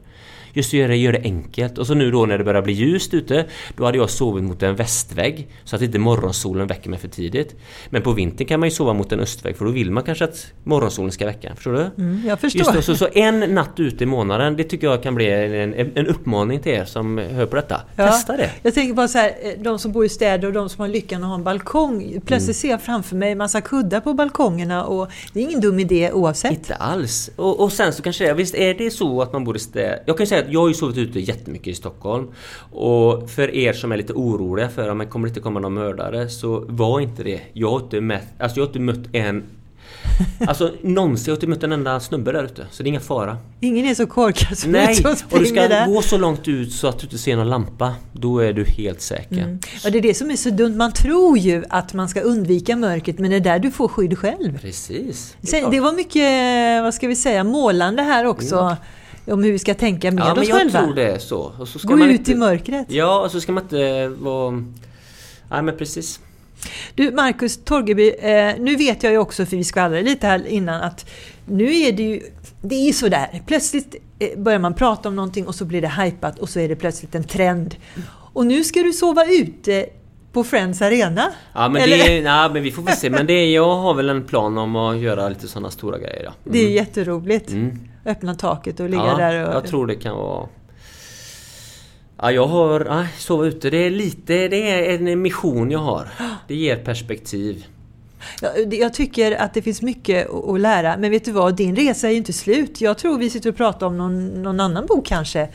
Just 0.53 0.73
gör 0.73 0.87
det, 0.87 0.95
gör 0.95 1.11
det 1.11 1.21
enkelt. 1.23 1.77
Och 1.77 1.87
så 1.87 1.93
nu 1.93 2.11
då 2.11 2.25
när 2.25 2.37
det 2.37 2.43
börjar 2.43 2.61
bli 2.61 2.73
ljust 2.73 3.13
ute, 3.13 3.45
då 3.75 3.85
hade 3.85 3.97
jag 3.97 4.09
sovit 4.09 4.43
mot 4.43 4.63
en 4.63 4.75
västvägg. 4.75 5.47
Så 5.63 5.75
att 5.75 5.81
inte 5.81 5.99
morgonsolen 5.99 6.67
väcker 6.67 6.89
mig 6.89 6.99
för 6.99 7.07
tidigt. 7.07 7.55
Men 7.89 8.01
på 8.01 8.11
vintern 8.11 8.47
kan 8.47 8.59
man 8.59 8.69
ju 8.69 8.75
sova 8.75 8.93
mot 8.93 9.11
en 9.11 9.19
östvägg 9.19 9.57
för 9.57 9.65
då 9.65 9.71
vill 9.71 9.91
man 9.91 10.03
kanske 10.03 10.23
att 10.23 10.53
morgonsolen 10.63 11.11
ska 11.11 11.25
väcka. 11.25 11.55
Förstår 11.55 11.73
du? 11.73 12.03
Mm, 12.03 12.27
jag 12.27 12.39
förstår. 12.39 12.59
Just 12.59 12.73
det, 12.73 12.81
så, 12.81 12.95
så 12.95 13.07
en 13.13 13.39
natt 13.39 13.79
ute 13.79 14.03
i 14.03 14.07
månaden, 14.07 14.55
det 14.55 14.63
tycker 14.63 14.87
jag 14.87 15.03
kan 15.03 15.15
bli 15.15 15.29
en, 15.29 15.73
en, 15.73 16.07
uppmaning 16.07 16.59
till 16.59 16.71
er 16.71 16.85
som 16.85 17.17
hör 17.17 17.45
på 17.45 17.55
detta. 17.55 17.81
Ja. 17.95 18.07
Testa 18.07 18.37
det! 18.37 18.49
Jag 18.61 18.73
tänker 18.73 18.93
bara 18.93 19.07
så 19.07 19.17
här, 19.17 19.33
eh, 19.41 19.63
de 19.63 19.79
som 19.79 19.91
bor 19.91 20.05
i 20.05 20.09
städer 20.09 20.47
och 20.47 20.53
de 20.53 20.69
som 20.69 20.81
har 20.81 20.87
lyckan 20.87 21.23
att 21.23 21.29
ha 21.29 21.35
en 21.35 21.43
balkong. 21.43 22.21
Plötsligt 22.25 22.57
ser 22.57 22.69
jag 22.69 22.81
framför 22.81 23.15
mig 23.15 23.35
massa 23.35 23.61
kuddar 23.61 23.99
på 23.99 24.13
balkongerna 24.13 24.85
och 24.85 25.11
det 25.33 25.39
är 25.39 25.43
ingen 25.43 25.61
dum 25.61 25.79
idé 25.79 26.11
oavsett. 26.11 26.51
Inte 26.51 26.75
alls. 26.75 27.29
Och, 27.35 27.59
och 27.59 27.71
sen 27.71 27.93
så 27.93 28.01
kanske 28.01 28.25
det, 28.25 28.33
visst 28.33 28.55
är 28.55 28.73
det 28.73 28.91
så 28.91 29.21
att 29.21 29.33
man 29.33 29.43
bor 29.43 29.55
i 29.55 29.59
städer. 29.59 30.03
Jag 30.05 30.17
kan 30.17 30.27
säga 30.27 30.40
att 30.41 30.51
jag 30.53 30.59
har 30.59 30.67
ju 30.67 30.73
sovit 30.73 30.97
ute 30.97 31.19
jättemycket 31.19 31.67
i 31.67 31.73
Stockholm. 31.73 32.27
Och 32.71 33.29
för 33.29 33.55
er 33.55 33.73
som 33.73 33.91
är 33.91 33.97
lite 33.97 34.13
oroliga 34.13 34.69
för 34.69 34.89
att 34.89 34.99
det 34.99 35.05
kommer 35.05 35.27
inte 35.27 35.39
komma 35.39 35.59
någon 35.59 35.73
mördare 35.73 36.29
så 36.29 36.65
var 36.67 36.99
inte 36.99 37.23
det. 37.23 37.41
Jag 37.53 37.71
har 37.71 37.79
inte 37.79 38.01
mött, 38.01 38.27
alltså 38.39 38.59
jag 38.59 38.65
har 38.65 38.69
inte 38.69 38.79
mött 38.79 39.15
en 39.15 39.43
Alltså 40.47 40.71
någonsin, 40.81 41.25
jag 41.25 41.31
har 41.31 41.37
inte 41.37 41.47
mött 41.47 41.63
en 41.63 41.71
enda 41.71 41.99
snubbe 41.99 42.31
där 42.31 42.43
ute. 42.43 42.67
Så 42.71 42.83
det 42.83 42.87
är 42.87 42.89
ingen 42.89 43.01
fara. 43.01 43.37
Ingen 43.59 43.85
är 43.85 43.95
så 43.95 44.07
korkad 44.07 44.57
som 44.57 44.71
Nej! 44.71 44.95
som 44.95 45.15
Och 45.31 45.39
du 45.39 45.45
ska 45.45 45.67
där. 45.67 45.87
gå 45.87 46.01
så 46.01 46.17
långt 46.17 46.47
ut 46.47 46.73
så 46.73 46.87
att 46.87 46.99
du 46.99 47.05
inte 47.05 47.17
ser 47.17 47.35
någon 47.35 47.49
lampa. 47.49 47.95
Då 48.13 48.39
är 48.39 48.53
du 48.53 48.65
helt 48.65 49.01
säker. 49.01 49.43
Mm. 49.43 49.59
Ja, 49.83 49.89
det 49.89 49.97
är 49.97 50.01
det 50.01 50.13
som 50.13 50.31
är 50.31 50.35
så 50.35 50.49
dumt. 50.49 50.75
Man 50.77 50.91
tror 50.91 51.37
ju 51.37 51.63
att 51.69 51.93
man 51.93 52.09
ska 52.09 52.21
undvika 52.21 52.75
mörkret 52.75 53.19
men 53.19 53.29
det 53.31 53.35
är 53.35 53.39
där 53.39 53.59
du 53.59 53.71
får 53.71 53.87
skydd 53.87 54.17
själv. 54.17 54.59
Precis. 54.59 55.35
Sen, 55.43 55.71
det 55.71 55.79
var 55.79 55.93
mycket, 55.93 56.83
vad 56.83 56.93
ska 56.93 57.07
vi 57.07 57.15
säga, 57.15 57.43
målande 57.43 58.01
här 58.01 58.25
också. 58.25 58.77
Om 59.25 59.43
hur 59.43 59.51
vi 59.51 59.59
ska 59.59 59.73
tänka 59.73 60.11
med 60.11 60.23
Ja 60.23 60.33
men 60.33 60.43
oss 60.43 60.49
jag 60.49 60.57
själva. 60.57 60.81
tror 60.81 60.93
det 60.93 61.11
är 61.11 61.19
så. 61.19 61.53
Och 61.59 61.67
så 61.67 61.79
ska 61.79 61.87
Gå 61.87 61.95
man 61.95 62.09
ut 62.09 62.19
inte, 62.19 62.31
i 62.31 62.35
mörkret. 62.35 62.85
Ja, 62.89 63.21
och 63.21 63.31
så 63.31 63.41
ska 63.41 63.51
man 63.51 63.63
inte 63.63 64.07
vara... 64.07 64.51
Nej 65.49 65.61
men 65.61 65.77
precis. 65.77 66.19
Du 66.95 67.11
Marcus 67.11 67.63
Torgeby, 67.63 68.09
eh, 68.09 68.53
nu 68.59 68.75
vet 68.75 69.03
jag 69.03 69.11
ju 69.11 69.17
också, 69.17 69.45
för 69.45 69.57
vi 69.57 69.63
skvallrade 69.63 70.03
lite 70.03 70.27
här 70.27 70.47
innan, 70.47 70.81
att 70.81 71.09
nu 71.45 71.75
är 71.75 71.91
det 71.91 72.03
ju 72.03 72.21
det 72.61 72.75
är 72.89 72.93
sådär. 72.93 73.41
Plötsligt 73.47 73.95
eh, 74.19 74.39
börjar 74.39 74.59
man 74.59 74.73
prata 74.73 75.09
om 75.09 75.15
någonting 75.15 75.47
och 75.47 75.55
så 75.55 75.65
blir 75.65 75.81
det 75.81 75.87
hypat 76.03 76.39
och 76.39 76.49
så 76.49 76.59
är 76.59 76.69
det 76.69 76.75
plötsligt 76.75 77.15
en 77.15 77.23
trend. 77.23 77.75
Och 78.33 78.45
nu 78.45 78.63
ska 78.63 78.79
du 78.83 78.93
sova 78.93 79.25
ute 79.25 79.85
på 80.31 80.43
Friends 80.43 80.81
Arena. 80.81 81.31
Ja 81.53 81.69
men 81.69 81.81
Eller? 81.81 81.97
det 81.97 82.17
är, 82.17 82.23
nej, 82.23 82.49
men 82.53 82.63
vi 82.63 82.71
får 82.71 82.81
väl 82.83 82.95
se. 82.95 83.09
Men 83.09 83.27
det 83.27 83.33
är, 83.33 83.53
jag 83.53 83.75
har 83.75 83.93
väl 83.93 84.09
en 84.09 84.23
plan 84.23 84.57
om 84.57 84.75
att 84.75 84.97
göra 84.99 85.29
lite 85.29 85.47
sådana 85.47 85.71
stora 85.71 85.97
grejer. 85.97 86.23
Ja. 86.23 86.31
Det 86.43 86.59
är 86.59 86.69
jätteroligt. 86.69 87.49
Mm. 87.51 87.79
Öppna 88.05 88.35
taket 88.35 88.79
och 88.79 88.89
ligga 88.89 89.05
Ja, 89.05 89.17
där 89.17 89.47
och... 89.47 89.53
jag 89.53 89.67
tror 89.67 89.87
det 89.87 89.95
kan 89.95 90.15
vara... 90.15 90.47
Ja, 92.17 92.31
jag 92.31 92.47
har... 92.47 92.85
Nej, 92.89 93.07
sova 93.17 93.45
ute. 93.45 93.69
Det 93.69 93.77
är 93.77 93.89
lite... 93.89 94.47
Det 94.47 94.71
är 94.71 95.07
en 95.07 95.21
mission 95.21 95.71
jag 95.71 95.79
har. 95.79 96.07
Det 96.47 96.55
ger 96.55 96.75
perspektiv. 96.77 97.65
Jag, 98.41 98.73
jag 98.73 98.93
tycker 98.93 99.31
att 99.31 99.53
det 99.53 99.61
finns 99.61 99.81
mycket 99.81 100.29
att 100.29 100.59
lära. 100.59 100.97
Men 100.97 101.11
vet 101.11 101.25
du 101.25 101.31
vad, 101.31 101.55
din 101.55 101.75
resa 101.75 102.07
är 102.07 102.11
ju 102.11 102.17
inte 102.17 102.33
slut. 102.33 102.81
Jag 102.81 102.97
tror 102.97 103.17
vi 103.17 103.29
sitter 103.29 103.49
och 103.49 103.57
pratar 103.57 103.87
om 103.87 103.97
någon, 103.97 104.27
någon 104.43 104.59
annan 104.59 104.85
bok 104.85 105.05
kanske. 105.07 105.49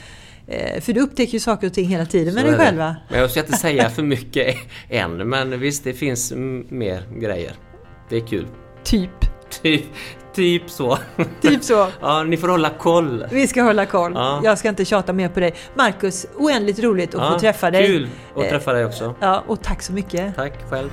Eh, 0.46 0.80
För 0.80 0.92
du 0.92 1.00
upptäcker 1.00 1.32
ju 1.32 1.40
saker 1.40 1.66
och 1.66 1.72
ting 1.72 1.88
hela 1.88 2.06
tiden 2.06 2.34
med 2.34 2.44
dig 2.44 2.54
själva. 2.54 2.96
Men 3.10 3.20
jag 3.20 3.30
ska 3.30 3.40
inte 3.40 3.52
säga 3.52 3.90
för 3.94 4.02
mycket 4.02 4.56
än. 4.88 5.28
Men 5.28 5.60
visst, 5.60 5.84
det 5.84 5.92
finns 5.92 6.32
mer 6.68 7.20
grejer. 7.20 7.52
Det 8.08 8.16
är 8.16 8.26
kul. 8.26 8.46
Typ. 8.84 9.10
Typ, 9.62 9.84
typ 10.36 10.70
så. 10.70 10.98
Typ 11.40 11.64
så. 11.64 11.86
Ja, 12.00 12.22
ni 12.22 12.36
får 12.36 12.48
hålla 12.48 12.70
koll. 12.70 13.26
Vi 13.30 13.46
ska 13.46 13.62
hålla 13.62 13.86
koll. 13.86 14.12
Ja. 14.14 14.40
Jag 14.44 14.58
ska 14.58 14.68
inte 14.68 14.84
tjata 14.84 15.12
mer 15.12 15.28
på 15.28 15.40
dig. 15.40 15.54
Marcus, 15.74 16.26
oändligt 16.36 16.78
roligt 16.78 17.14
att 17.14 17.20
Ja, 17.20 17.30
få 17.32 17.38
träffa 17.38 17.70
dig. 17.70 17.86
Kul 17.86 18.08
att 18.36 18.42
Eh, 18.44 18.50
träffa 18.50 18.72
dig 18.72 18.84
också. 18.84 19.14
Ja, 19.20 19.42
och 19.46 19.62
tack 19.62 19.82
så 19.82 19.92
mycket. 19.92 20.36
Tack 20.36 20.52
själv. 20.70 20.90